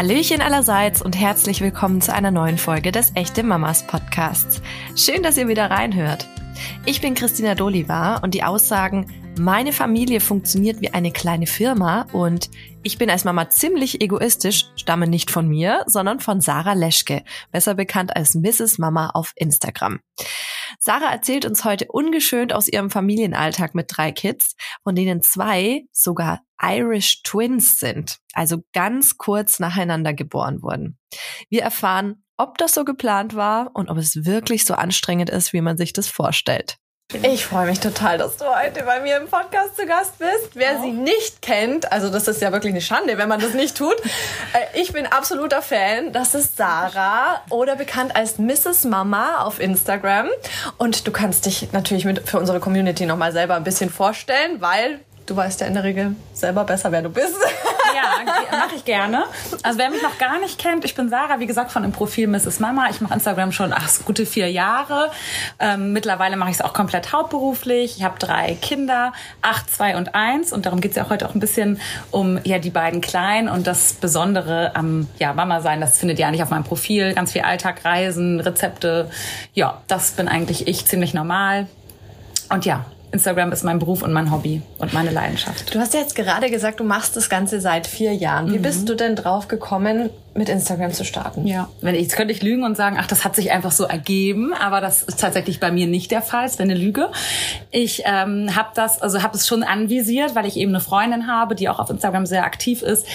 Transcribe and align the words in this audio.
Hallöchen 0.00 0.40
allerseits 0.40 1.02
und 1.02 1.14
herzlich 1.14 1.60
willkommen 1.60 2.00
zu 2.00 2.14
einer 2.14 2.30
neuen 2.30 2.56
Folge 2.56 2.90
des 2.90 3.12
Echte 3.16 3.42
Mamas 3.42 3.86
Podcasts. 3.86 4.62
Schön, 4.96 5.22
dass 5.22 5.36
ihr 5.36 5.46
wieder 5.46 5.70
reinhört. 5.70 6.26
Ich 6.86 7.02
bin 7.02 7.12
Christina 7.12 7.54
Dolivar 7.54 8.22
und 8.24 8.32
die 8.32 8.42
Aussagen, 8.42 9.04
meine 9.40 9.72
Familie 9.72 10.20
funktioniert 10.20 10.82
wie 10.82 10.92
eine 10.92 11.10
kleine 11.10 11.46
Firma 11.46 12.06
und 12.12 12.50
ich 12.82 12.98
bin 12.98 13.08
als 13.08 13.24
Mama 13.24 13.48
ziemlich 13.48 14.02
egoistisch, 14.02 14.66
stammen 14.76 15.08
nicht 15.08 15.30
von 15.30 15.48
mir, 15.48 15.82
sondern 15.86 16.20
von 16.20 16.42
Sarah 16.42 16.74
Leschke, 16.74 17.24
besser 17.50 17.74
bekannt 17.74 18.14
als 18.14 18.34
Mrs. 18.34 18.78
Mama 18.78 19.10
auf 19.14 19.32
Instagram. 19.36 20.00
Sarah 20.78 21.10
erzählt 21.10 21.46
uns 21.46 21.64
heute 21.64 21.86
ungeschönt 21.88 22.52
aus 22.52 22.68
ihrem 22.68 22.90
Familienalltag 22.90 23.74
mit 23.74 23.86
drei 23.88 24.12
Kids, 24.12 24.56
von 24.84 24.94
denen 24.94 25.22
zwei 25.22 25.84
sogar 25.90 26.40
Irish 26.62 27.22
Twins 27.22 27.80
sind, 27.80 28.18
also 28.34 28.58
ganz 28.74 29.16
kurz 29.16 29.58
nacheinander 29.58 30.12
geboren 30.12 30.60
wurden. 30.60 30.98
Wir 31.48 31.62
erfahren, 31.62 32.24
ob 32.36 32.58
das 32.58 32.74
so 32.74 32.84
geplant 32.84 33.34
war 33.34 33.70
und 33.72 33.88
ob 33.88 33.96
es 33.96 34.26
wirklich 34.26 34.66
so 34.66 34.74
anstrengend 34.74 35.30
ist, 35.30 35.54
wie 35.54 35.62
man 35.62 35.78
sich 35.78 35.94
das 35.94 36.08
vorstellt. 36.08 36.76
Ich 37.12 37.44
freue 37.44 37.66
mich 37.66 37.80
total, 37.80 38.18
dass 38.18 38.36
du 38.36 38.44
heute 38.44 38.84
bei 38.84 39.00
mir 39.00 39.16
im 39.16 39.26
Podcast 39.26 39.76
zu 39.76 39.84
Gast 39.84 40.18
bist. 40.18 40.50
Wer 40.54 40.80
sie 40.80 40.92
nicht 40.92 41.42
kennt, 41.42 41.90
also 41.90 42.08
das 42.08 42.28
ist 42.28 42.40
ja 42.40 42.52
wirklich 42.52 42.72
eine 42.72 42.80
Schande, 42.80 43.18
wenn 43.18 43.28
man 43.28 43.40
das 43.40 43.54
nicht 43.54 43.76
tut. 43.76 43.96
Äh, 44.52 44.80
ich 44.80 44.92
bin 44.92 45.06
absoluter 45.06 45.62
Fan. 45.62 46.12
Das 46.12 46.34
ist 46.34 46.56
Sarah 46.56 47.40
oder 47.50 47.76
bekannt 47.76 48.16
als 48.16 48.38
Mrs. 48.38 48.84
Mama 48.84 49.42
auf 49.42 49.60
Instagram. 49.60 50.28
Und 50.76 51.06
du 51.06 51.12
kannst 51.12 51.46
dich 51.46 51.70
natürlich 51.70 52.04
mit 52.04 52.28
für 52.28 52.38
unsere 52.38 52.58
Community 52.58 53.06
nochmal 53.06 53.30
selber 53.30 53.54
ein 53.54 53.62
bisschen 53.62 53.90
vorstellen, 53.90 54.60
weil 54.60 54.98
du 55.30 55.36
weißt 55.36 55.60
ja 55.60 55.66
in 55.68 55.74
der 55.74 55.84
Regel 55.84 56.16
selber 56.34 56.64
besser, 56.64 56.90
wer 56.90 57.02
du 57.02 57.08
bist. 57.08 57.34
Ja, 57.92 58.56
mache 58.56 58.76
ich 58.76 58.84
gerne. 58.84 59.24
Also 59.64 59.78
wer 59.78 59.90
mich 59.90 60.00
noch 60.00 60.16
gar 60.16 60.38
nicht 60.38 60.58
kennt, 60.58 60.84
ich 60.84 60.94
bin 60.94 61.10
Sarah, 61.10 61.40
wie 61.40 61.46
gesagt, 61.46 61.72
von 61.72 61.82
dem 61.82 61.90
Profil 61.90 62.28
Mrs. 62.28 62.60
Mama. 62.60 62.86
Ich 62.88 63.00
mache 63.00 63.12
Instagram 63.12 63.50
schon 63.50 63.72
ach, 63.72 63.90
gute 64.04 64.26
vier 64.26 64.50
Jahre. 64.50 65.10
Ähm, 65.58 65.92
mittlerweile 65.92 66.36
mache 66.36 66.50
ich 66.50 66.56
es 66.56 66.62
auch 66.62 66.72
komplett 66.72 67.12
hauptberuflich. 67.12 67.96
Ich 67.98 68.04
habe 68.04 68.16
drei 68.20 68.54
Kinder, 68.54 69.12
acht, 69.42 69.68
zwei 69.74 69.96
und 69.96 70.14
eins. 70.14 70.52
Und 70.52 70.66
darum 70.66 70.80
geht 70.80 70.92
es 70.92 70.96
ja 70.96 71.10
heute 71.10 71.28
auch 71.28 71.34
ein 71.34 71.40
bisschen 71.40 71.80
um 72.12 72.38
ja 72.44 72.60
die 72.60 72.70
beiden 72.70 73.00
Kleinen 73.00 73.48
und 73.48 73.66
das 73.66 73.94
Besondere 73.94 74.76
am 74.76 75.08
ja, 75.18 75.32
Mama 75.32 75.60
sein. 75.60 75.80
Das 75.80 75.98
findet 75.98 76.20
ihr 76.20 76.28
eigentlich 76.28 76.44
auf 76.44 76.50
meinem 76.50 76.64
Profil. 76.64 77.12
Ganz 77.14 77.32
viel 77.32 77.42
Alltag, 77.42 77.84
Reisen, 77.84 78.38
Rezepte. 78.38 79.10
Ja, 79.52 79.82
das 79.88 80.12
bin 80.12 80.28
eigentlich 80.28 80.68
ich 80.68 80.86
ziemlich 80.86 81.12
normal. 81.12 81.66
Und 82.50 82.64
ja, 82.64 82.84
Instagram 83.12 83.52
ist 83.52 83.64
mein 83.64 83.78
Beruf 83.78 84.02
und 84.02 84.12
mein 84.12 84.30
Hobby 84.30 84.62
und 84.78 84.92
meine 84.92 85.10
Leidenschaft. 85.10 85.74
Du 85.74 85.78
hast 85.78 85.94
ja 85.94 86.00
jetzt 86.00 86.14
gerade 86.14 86.50
gesagt, 86.50 86.80
du 86.80 86.84
machst 86.84 87.16
das 87.16 87.28
Ganze 87.28 87.60
seit 87.60 87.86
vier 87.86 88.14
Jahren. 88.14 88.52
Wie 88.52 88.58
mhm. 88.58 88.62
bist 88.62 88.88
du 88.88 88.94
denn 88.94 89.16
drauf 89.16 89.48
gekommen, 89.48 90.10
mit 90.34 90.48
Instagram 90.48 90.92
zu 90.92 91.04
starten. 91.04 91.46
Ja, 91.46 91.68
wenn 91.80 91.94
ich, 91.94 92.02
jetzt 92.02 92.16
könnte 92.16 92.32
ich 92.32 92.42
lügen 92.42 92.62
und 92.62 92.76
sagen, 92.76 92.96
ach, 92.98 93.06
das 93.08 93.24
hat 93.24 93.34
sich 93.34 93.50
einfach 93.50 93.72
so 93.72 93.84
ergeben, 93.84 94.52
aber 94.54 94.80
das 94.80 95.02
ist 95.02 95.18
tatsächlich 95.18 95.58
bei 95.58 95.72
mir 95.72 95.88
nicht 95.88 96.10
der 96.12 96.22
Fall. 96.22 96.46
Es 96.46 96.58
wäre 96.58 96.68
eine 96.68 96.78
Lüge. 96.78 97.10
Ich 97.72 98.02
ähm, 98.04 98.54
habe 98.54 98.68
das, 98.74 99.02
also 99.02 99.22
habe 99.22 99.36
es 99.36 99.48
schon 99.48 99.64
anvisiert, 99.64 100.36
weil 100.36 100.46
ich 100.46 100.56
eben 100.56 100.70
eine 100.70 100.80
Freundin 100.80 101.26
habe, 101.26 101.56
die 101.56 101.68
auch 101.68 101.80
auf 101.80 101.90
Instagram 101.90 102.26
sehr 102.26 102.44
aktiv 102.44 102.82
ist, 102.82 103.06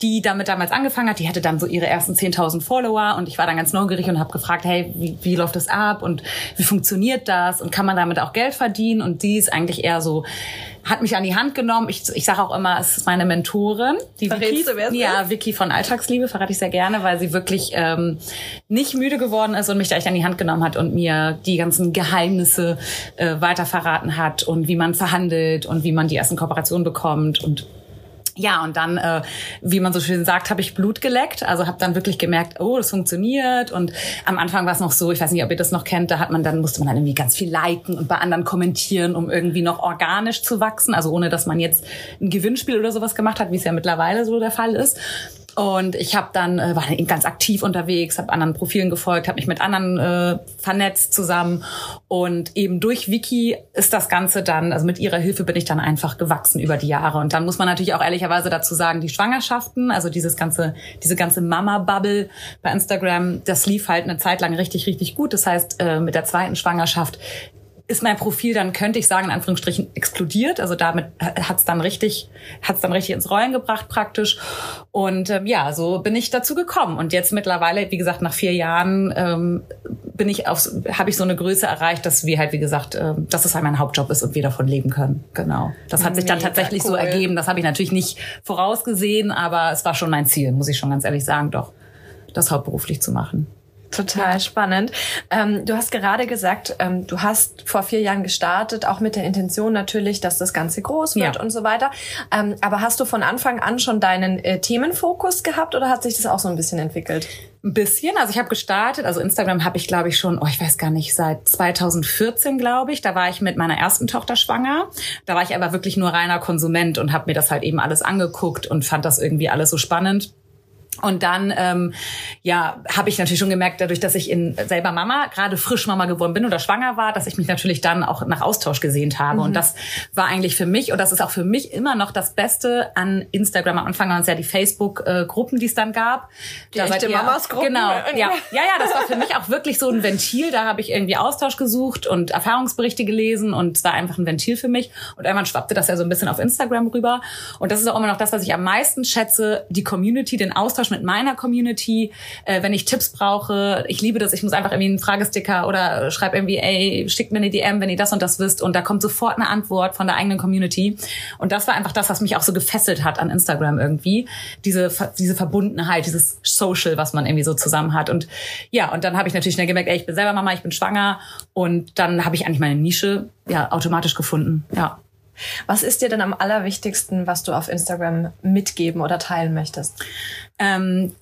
die 0.00 0.22
damit 0.22 0.46
damals 0.46 0.70
angefangen 0.70 1.08
hat. 1.10 1.18
Die 1.18 1.28
hatte 1.28 1.40
dann 1.40 1.58
so 1.58 1.66
ihre 1.66 1.86
ersten 1.86 2.12
10.000 2.12 2.62
Follower 2.62 3.16
und 3.18 3.28
ich 3.28 3.36
war 3.36 3.46
dann 3.46 3.56
ganz 3.56 3.72
neugierig 3.72 4.08
und 4.08 4.20
habe 4.20 4.30
gefragt, 4.30 4.64
hey, 4.64 4.92
wie, 4.94 5.18
wie 5.22 5.34
läuft 5.34 5.56
das 5.56 5.66
ab 5.66 6.02
und 6.02 6.22
wie 6.56 6.62
funktioniert 6.62 7.28
das 7.28 7.60
und 7.60 7.72
kann 7.72 7.84
man 7.84 7.96
damit 7.96 8.20
auch 8.20 8.32
Geld 8.32 8.54
verdienen? 8.54 9.02
Und 9.02 9.24
die 9.24 9.38
ist 9.38 9.52
eigentlich 9.52 9.82
eher 9.82 10.00
so 10.00 10.24
hat 10.84 11.02
mich 11.02 11.16
an 11.16 11.22
die 11.22 11.34
Hand 11.34 11.54
genommen. 11.54 11.88
Ich, 11.88 12.08
ich 12.14 12.24
sage 12.24 12.42
auch 12.42 12.54
immer, 12.54 12.78
es 12.80 12.98
ist 12.98 13.06
meine 13.06 13.24
Mentorin. 13.24 13.96
Die 14.18 14.28
Verrätst 14.28 14.52
Vicky, 14.52 14.64
du, 14.64 14.76
wer 14.76 14.94
ja, 14.94 15.28
Vicky 15.28 15.52
von 15.52 15.70
Alltagsliebe 15.70 16.28
verrate 16.28 16.52
ich 16.52 16.58
sehr 16.60 16.70
gerne, 16.70 17.02
weil 17.02 17.18
sie 17.18 17.32
wirklich 17.32 17.72
ähm, 17.74 18.18
nicht 18.68 18.94
müde 18.94 19.18
geworden 19.18 19.54
ist 19.54 19.68
und 19.68 19.78
mich 19.78 19.88
da 19.88 19.96
echt 19.96 20.06
an 20.06 20.14
die 20.14 20.24
Hand 20.24 20.38
genommen 20.38 20.62
hat 20.62 20.76
und 20.76 20.94
mir 20.94 21.38
die 21.44 21.56
ganzen 21.56 21.92
Geheimnisse 21.92 22.78
äh, 23.16 23.40
weiter 23.40 23.66
verraten 23.66 24.16
hat 24.16 24.44
und 24.44 24.68
wie 24.68 24.76
man 24.76 24.94
verhandelt 24.94 25.66
und 25.66 25.82
wie 25.82 25.92
man 25.92 26.08
die 26.08 26.16
ersten 26.16 26.36
Kooperationen 26.36 26.84
bekommt 26.84 27.42
und 27.42 27.66
ja, 28.40 28.64
und 28.64 28.76
dann, 28.76 28.96
äh, 28.96 29.22
wie 29.60 29.80
man 29.80 29.92
so 29.92 30.00
schön 30.00 30.24
sagt, 30.24 30.50
habe 30.50 30.60
ich 30.60 30.74
Blut 30.74 31.00
geleckt. 31.00 31.42
Also 31.42 31.66
habe 31.66 31.78
dann 31.78 31.94
wirklich 31.94 32.18
gemerkt, 32.18 32.60
oh, 32.60 32.76
das 32.76 32.90
funktioniert. 32.90 33.70
Und 33.70 33.92
am 34.24 34.38
Anfang 34.38 34.66
war 34.66 34.72
es 34.72 34.80
noch 34.80 34.92
so, 34.92 35.12
ich 35.12 35.20
weiß 35.20 35.32
nicht, 35.32 35.44
ob 35.44 35.50
ihr 35.50 35.56
das 35.56 35.72
noch 35.72 35.84
kennt, 35.84 36.10
da 36.10 36.18
hat 36.18 36.30
man 36.30 36.42
dann 36.42 36.60
musste 36.60 36.80
man 36.80 36.88
dann 36.88 36.96
irgendwie 36.96 37.14
ganz 37.14 37.36
viel 37.36 37.50
liken 37.50 37.98
und 37.98 38.08
bei 38.08 38.16
anderen 38.16 38.44
kommentieren, 38.44 39.14
um 39.14 39.30
irgendwie 39.30 39.62
noch 39.62 39.80
organisch 39.80 40.42
zu 40.42 40.60
wachsen. 40.60 40.94
Also 40.94 41.10
ohne, 41.10 41.28
dass 41.28 41.46
man 41.46 41.60
jetzt 41.60 41.84
ein 42.20 42.30
Gewinnspiel 42.30 42.78
oder 42.78 42.92
sowas 42.92 43.14
gemacht 43.14 43.40
hat, 43.40 43.50
wie 43.52 43.56
es 43.56 43.64
ja 43.64 43.72
mittlerweile 43.72 44.24
so 44.24 44.38
der 44.38 44.50
Fall 44.50 44.74
ist. 44.74 44.98
Und 45.56 45.94
ich 45.94 46.14
habe 46.14 46.28
dann 46.32 46.58
äh, 46.58 46.76
war 46.76 46.84
dann 46.88 47.06
ganz 47.06 47.24
aktiv 47.24 47.62
unterwegs, 47.62 48.18
habe 48.18 48.32
anderen 48.32 48.54
Profilen 48.54 48.90
gefolgt, 48.90 49.28
habe 49.28 49.36
mich 49.36 49.46
mit 49.46 49.60
anderen 49.60 49.98
äh, 49.98 50.38
vernetzt 50.58 51.12
zusammen 51.12 51.64
und 52.08 52.56
eben 52.56 52.80
durch 52.80 53.10
Wiki 53.10 53.56
ist 53.72 53.92
das 53.92 54.08
Ganze 54.08 54.42
dann, 54.42 54.72
also 54.72 54.86
mit 54.86 54.98
ihrer 54.98 55.18
Hilfe 55.18 55.44
bin 55.44 55.56
ich 55.56 55.64
dann 55.64 55.80
einfach 55.80 56.18
gewachsen 56.18 56.60
über 56.60 56.76
die 56.76 56.88
Jahre. 56.88 57.18
Und 57.18 57.32
dann 57.32 57.44
muss 57.44 57.58
man 57.58 57.68
natürlich 57.68 57.94
auch 57.94 58.02
ehrlicherweise 58.02 58.50
dazu 58.50 58.74
sagen, 58.74 59.00
die 59.00 59.08
Schwangerschaften, 59.08 59.90
also 59.90 60.10
dieses 60.10 60.36
ganze, 60.36 60.74
diese 61.02 61.16
ganze 61.16 61.40
Mama-Bubble 61.40 62.28
bei 62.62 62.72
Instagram, 62.72 63.42
das 63.44 63.66
lief 63.66 63.88
halt 63.88 64.04
eine 64.04 64.18
Zeit 64.18 64.40
lang 64.40 64.54
richtig, 64.54 64.86
richtig 64.86 65.14
gut. 65.14 65.32
Das 65.32 65.46
heißt, 65.46 65.76
äh, 65.78 66.00
mit 66.00 66.14
der 66.14 66.24
zweiten 66.24 66.56
Schwangerschaft 66.56 67.18
ist 67.90 68.04
mein 68.04 68.16
Profil 68.16 68.54
dann, 68.54 68.72
könnte 68.72 69.00
ich 69.00 69.08
sagen, 69.08 69.26
in 69.26 69.32
Anführungsstrichen 69.32 69.88
explodiert. 69.94 70.60
Also 70.60 70.76
damit 70.76 71.06
hat's 71.18 71.64
dann 71.64 71.80
richtig, 71.80 72.30
hat's 72.62 72.80
dann 72.80 72.92
richtig 72.92 73.16
ins 73.16 73.28
Rollen 73.28 73.50
gebracht 73.50 73.88
praktisch. 73.88 74.38
Und 74.92 75.28
ähm, 75.28 75.44
ja, 75.46 75.72
so 75.72 75.98
bin 75.98 76.14
ich 76.14 76.30
dazu 76.30 76.54
gekommen. 76.54 76.98
Und 76.98 77.12
jetzt 77.12 77.32
mittlerweile, 77.32 77.90
wie 77.90 77.96
gesagt, 77.96 78.22
nach 78.22 78.32
vier 78.32 78.54
Jahren 78.54 79.12
ähm, 79.16 79.62
bin 80.14 80.28
ich 80.28 80.46
auf, 80.46 80.68
habe 80.92 81.10
ich 81.10 81.16
so 81.16 81.24
eine 81.24 81.34
Größe 81.34 81.66
erreicht, 81.66 82.06
dass 82.06 82.24
wir 82.24 82.38
halt, 82.38 82.52
wie 82.52 82.60
gesagt, 82.60 82.94
äh, 82.94 83.14
dass 83.28 83.44
es 83.44 83.56
halt 83.56 83.64
mein 83.64 83.80
Hauptjob 83.80 84.08
ist 84.10 84.22
und 84.22 84.36
wir 84.36 84.42
davon 84.44 84.68
leben 84.68 84.90
können. 84.90 85.24
Genau. 85.34 85.72
Das 85.88 86.04
hat 86.04 86.14
sich 86.14 86.26
dann 86.26 86.38
tatsächlich 86.38 86.84
cool. 86.84 86.90
so 86.90 86.94
ergeben. 86.94 87.34
Das 87.34 87.48
habe 87.48 87.58
ich 87.58 87.64
natürlich 87.64 87.90
nicht 87.90 88.18
vorausgesehen, 88.44 89.32
aber 89.32 89.72
es 89.72 89.84
war 89.84 89.94
schon 89.94 90.10
mein 90.10 90.26
Ziel, 90.26 90.52
muss 90.52 90.68
ich 90.68 90.78
schon 90.78 90.90
ganz 90.90 91.04
ehrlich 91.04 91.24
sagen, 91.24 91.50
doch, 91.50 91.72
das 92.34 92.52
hauptberuflich 92.52 93.02
zu 93.02 93.10
machen. 93.10 93.48
Total 93.90 94.38
spannend. 94.38 94.92
Ähm, 95.30 95.64
du 95.66 95.76
hast 95.76 95.90
gerade 95.90 96.26
gesagt, 96.26 96.76
ähm, 96.78 97.06
du 97.08 97.22
hast 97.22 97.68
vor 97.68 97.82
vier 97.82 98.00
Jahren 98.00 98.22
gestartet, 98.22 98.86
auch 98.86 99.00
mit 99.00 99.16
der 99.16 99.24
Intention 99.24 99.72
natürlich, 99.72 100.20
dass 100.20 100.38
das 100.38 100.52
Ganze 100.52 100.80
groß 100.80 101.16
wird 101.16 101.36
ja. 101.36 101.42
und 101.42 101.50
so 101.50 101.64
weiter. 101.64 101.90
Ähm, 102.32 102.54
aber 102.60 102.80
hast 102.80 103.00
du 103.00 103.04
von 103.04 103.24
Anfang 103.24 103.58
an 103.58 103.80
schon 103.80 103.98
deinen 103.98 104.38
äh, 104.38 104.60
Themenfokus 104.60 105.42
gehabt 105.42 105.74
oder 105.74 105.88
hat 105.88 106.04
sich 106.04 106.14
das 106.16 106.26
auch 106.26 106.38
so 106.38 106.48
ein 106.48 106.54
bisschen 106.54 106.78
entwickelt? 106.78 107.26
Ein 107.64 107.74
bisschen. 107.74 108.16
Also 108.16 108.30
ich 108.30 108.38
habe 108.38 108.48
gestartet, 108.48 109.04
also 109.04 109.20
Instagram 109.20 109.64
habe 109.64 109.76
ich 109.76 109.88
glaube 109.88 110.08
ich 110.08 110.18
schon, 110.18 110.38
oh 110.38 110.46
ich 110.46 110.60
weiß 110.60 110.78
gar 110.78 110.90
nicht, 110.90 111.14
seit 111.14 111.48
2014 111.48 112.58
glaube 112.58 112.92
ich. 112.92 113.02
Da 113.02 113.14
war 113.16 113.28
ich 113.28 113.40
mit 113.40 113.56
meiner 113.56 113.76
ersten 113.76 114.06
Tochter 114.06 114.36
schwanger. 114.36 114.88
Da 115.26 115.34
war 115.34 115.42
ich 115.42 115.54
aber 115.54 115.72
wirklich 115.72 115.96
nur 115.96 116.10
reiner 116.10 116.38
Konsument 116.38 116.96
und 116.98 117.12
habe 117.12 117.24
mir 117.26 117.34
das 117.34 117.50
halt 117.50 117.64
eben 117.64 117.80
alles 117.80 118.02
angeguckt 118.02 118.68
und 118.68 118.84
fand 118.84 119.04
das 119.04 119.18
irgendwie 119.18 119.48
alles 119.48 119.70
so 119.70 119.78
spannend 119.78 120.32
und 121.02 121.22
dann, 121.22 121.52
ähm, 121.56 121.94
ja, 122.42 122.82
habe 122.94 123.08
ich 123.08 123.18
natürlich 123.18 123.38
schon 123.38 123.48
gemerkt, 123.48 123.80
dadurch, 123.80 124.00
dass 124.00 124.14
ich 124.14 124.30
in 124.30 124.56
selber 124.66 124.92
Mama, 124.92 125.28
gerade 125.32 125.56
frisch 125.56 125.86
Mama 125.86 126.04
geworden 126.04 126.34
bin 126.34 126.44
oder 126.44 126.58
schwanger 126.58 126.96
war, 126.96 127.12
dass 127.12 127.26
ich 127.26 127.38
mich 127.38 127.46
natürlich 127.46 127.80
dann 127.80 128.04
auch 128.04 128.26
nach 128.26 128.42
Austausch 128.42 128.80
gesehnt 128.80 129.18
habe. 129.18 129.38
Mhm. 129.38 129.44
Und 129.44 129.52
das 129.54 129.74
war 130.14 130.26
eigentlich 130.26 130.56
für 130.56 130.66
mich, 130.66 130.92
und 130.92 130.98
das 130.98 131.12
ist 131.12 131.22
auch 131.22 131.30
für 131.30 131.44
mich 131.44 131.72
immer 131.72 131.94
noch 131.94 132.10
das 132.10 132.34
Beste 132.34 132.90
an 132.96 133.24
Instagram. 133.30 133.78
Am 133.78 133.86
Anfang 133.86 134.10
waren 134.10 134.20
es 134.20 134.26
ja 134.26 134.34
die 134.34 134.44
Facebook-Gruppen, 134.44 135.58
die 135.58 135.66
es 135.66 135.74
dann 135.74 135.92
gab. 135.92 136.28
Die 136.74 136.78
da 136.78 136.86
echte 136.86 137.08
Mamas-Gruppen. 137.08 137.68
Genau, 137.68 137.90
ja. 137.90 138.16
ja. 138.16 138.30
Ja, 138.50 138.62
das 138.78 138.92
war 138.92 139.02
für 139.02 139.16
mich 139.16 139.34
auch 139.36 139.48
wirklich 139.48 139.78
so 139.78 139.88
ein 139.88 140.02
Ventil. 140.02 140.50
Da 140.50 140.64
habe 140.64 140.80
ich 140.80 140.90
irgendwie 140.90 141.16
Austausch 141.16 141.56
gesucht 141.56 142.06
und 142.06 142.32
Erfahrungsberichte 142.32 143.04
gelesen 143.04 143.54
und 143.54 143.76
es 143.78 143.84
war 143.84 143.94
einfach 143.94 144.18
ein 144.18 144.26
Ventil 144.26 144.56
für 144.56 144.68
mich. 144.68 144.90
Und 145.16 145.24
irgendwann 145.24 145.46
schwappte 145.46 145.74
das 145.74 145.88
ja 145.88 145.96
so 145.96 146.02
ein 146.02 146.08
bisschen 146.08 146.28
auf 146.28 146.38
Instagram 146.38 146.88
rüber. 146.88 147.22
Und 147.58 147.72
das 147.72 147.80
ist 147.80 147.86
auch 147.86 147.96
immer 147.96 148.08
noch 148.08 148.18
das, 148.18 148.32
was 148.32 148.42
ich 148.42 148.52
am 148.52 148.64
meisten 148.64 149.04
schätze, 149.04 149.66
die 149.70 149.84
Community, 149.84 150.36
den 150.36 150.52
Austausch 150.52 150.79
mit 150.88 151.02
meiner 151.02 151.34
Community, 151.34 152.12
äh, 152.46 152.62
wenn 152.62 152.72
ich 152.72 152.86
Tipps 152.86 153.10
brauche. 153.10 153.84
Ich 153.88 154.00
liebe 154.00 154.18
das. 154.18 154.32
Ich 154.32 154.42
muss 154.42 154.54
einfach 154.54 154.72
irgendwie 154.72 154.88
einen 154.88 154.98
Fragesticker 154.98 155.68
oder 155.68 156.10
schreib 156.10 156.34
irgendwie, 156.34 156.56
ey, 156.56 157.06
schickt 157.10 157.32
mir 157.32 157.38
eine 157.38 157.50
DM, 157.50 157.82
wenn 157.82 157.90
ihr 157.90 157.98
das 157.98 158.14
und 158.14 158.22
das 158.22 158.38
wisst. 158.38 158.62
Und 158.62 158.74
da 158.74 158.80
kommt 158.80 159.02
sofort 159.02 159.36
eine 159.36 159.48
Antwort 159.48 159.94
von 159.94 160.06
der 160.06 160.16
eigenen 160.16 160.38
Community. 160.38 160.96
Und 161.36 161.52
das 161.52 161.66
war 161.66 161.74
einfach 161.74 161.92
das, 161.92 162.08
was 162.08 162.22
mich 162.22 162.36
auch 162.36 162.42
so 162.42 162.54
gefesselt 162.54 163.04
hat 163.04 163.18
an 163.18 163.28
Instagram 163.28 163.78
irgendwie. 163.78 164.26
Diese, 164.64 164.90
diese 165.18 165.34
Verbundenheit, 165.34 166.06
dieses 166.06 166.38
Social, 166.42 166.96
was 166.96 167.12
man 167.12 167.26
irgendwie 167.26 167.44
so 167.44 167.52
zusammen 167.52 167.92
hat. 167.92 168.08
Und 168.08 168.28
ja, 168.70 168.92
und 168.92 169.04
dann 169.04 169.18
habe 169.18 169.28
ich 169.28 169.34
natürlich 169.34 169.54
schnell 169.54 169.66
gemerkt, 169.66 169.88
ey, 169.90 169.96
ich 169.96 170.06
bin 170.06 170.14
selber 170.14 170.32
Mama, 170.32 170.54
ich 170.54 170.62
bin 170.62 170.72
schwanger. 170.72 171.20
Und 171.52 171.98
dann 171.98 172.24
habe 172.24 172.36
ich 172.36 172.46
eigentlich 172.46 172.60
meine 172.60 172.76
Nische 172.76 173.28
ja 173.46 173.70
automatisch 173.72 174.14
gefunden. 174.14 174.64
Ja. 174.74 175.00
Was 175.66 175.82
ist 175.82 176.02
dir 176.02 176.08
denn 176.08 176.20
am 176.20 176.34
allerwichtigsten, 176.34 177.26
was 177.26 177.42
du 177.42 177.52
auf 177.52 177.68
Instagram 177.68 178.32
mitgeben 178.42 179.00
oder 179.00 179.18
teilen 179.18 179.54
möchtest? 179.54 180.04
Ähm, 180.60 181.12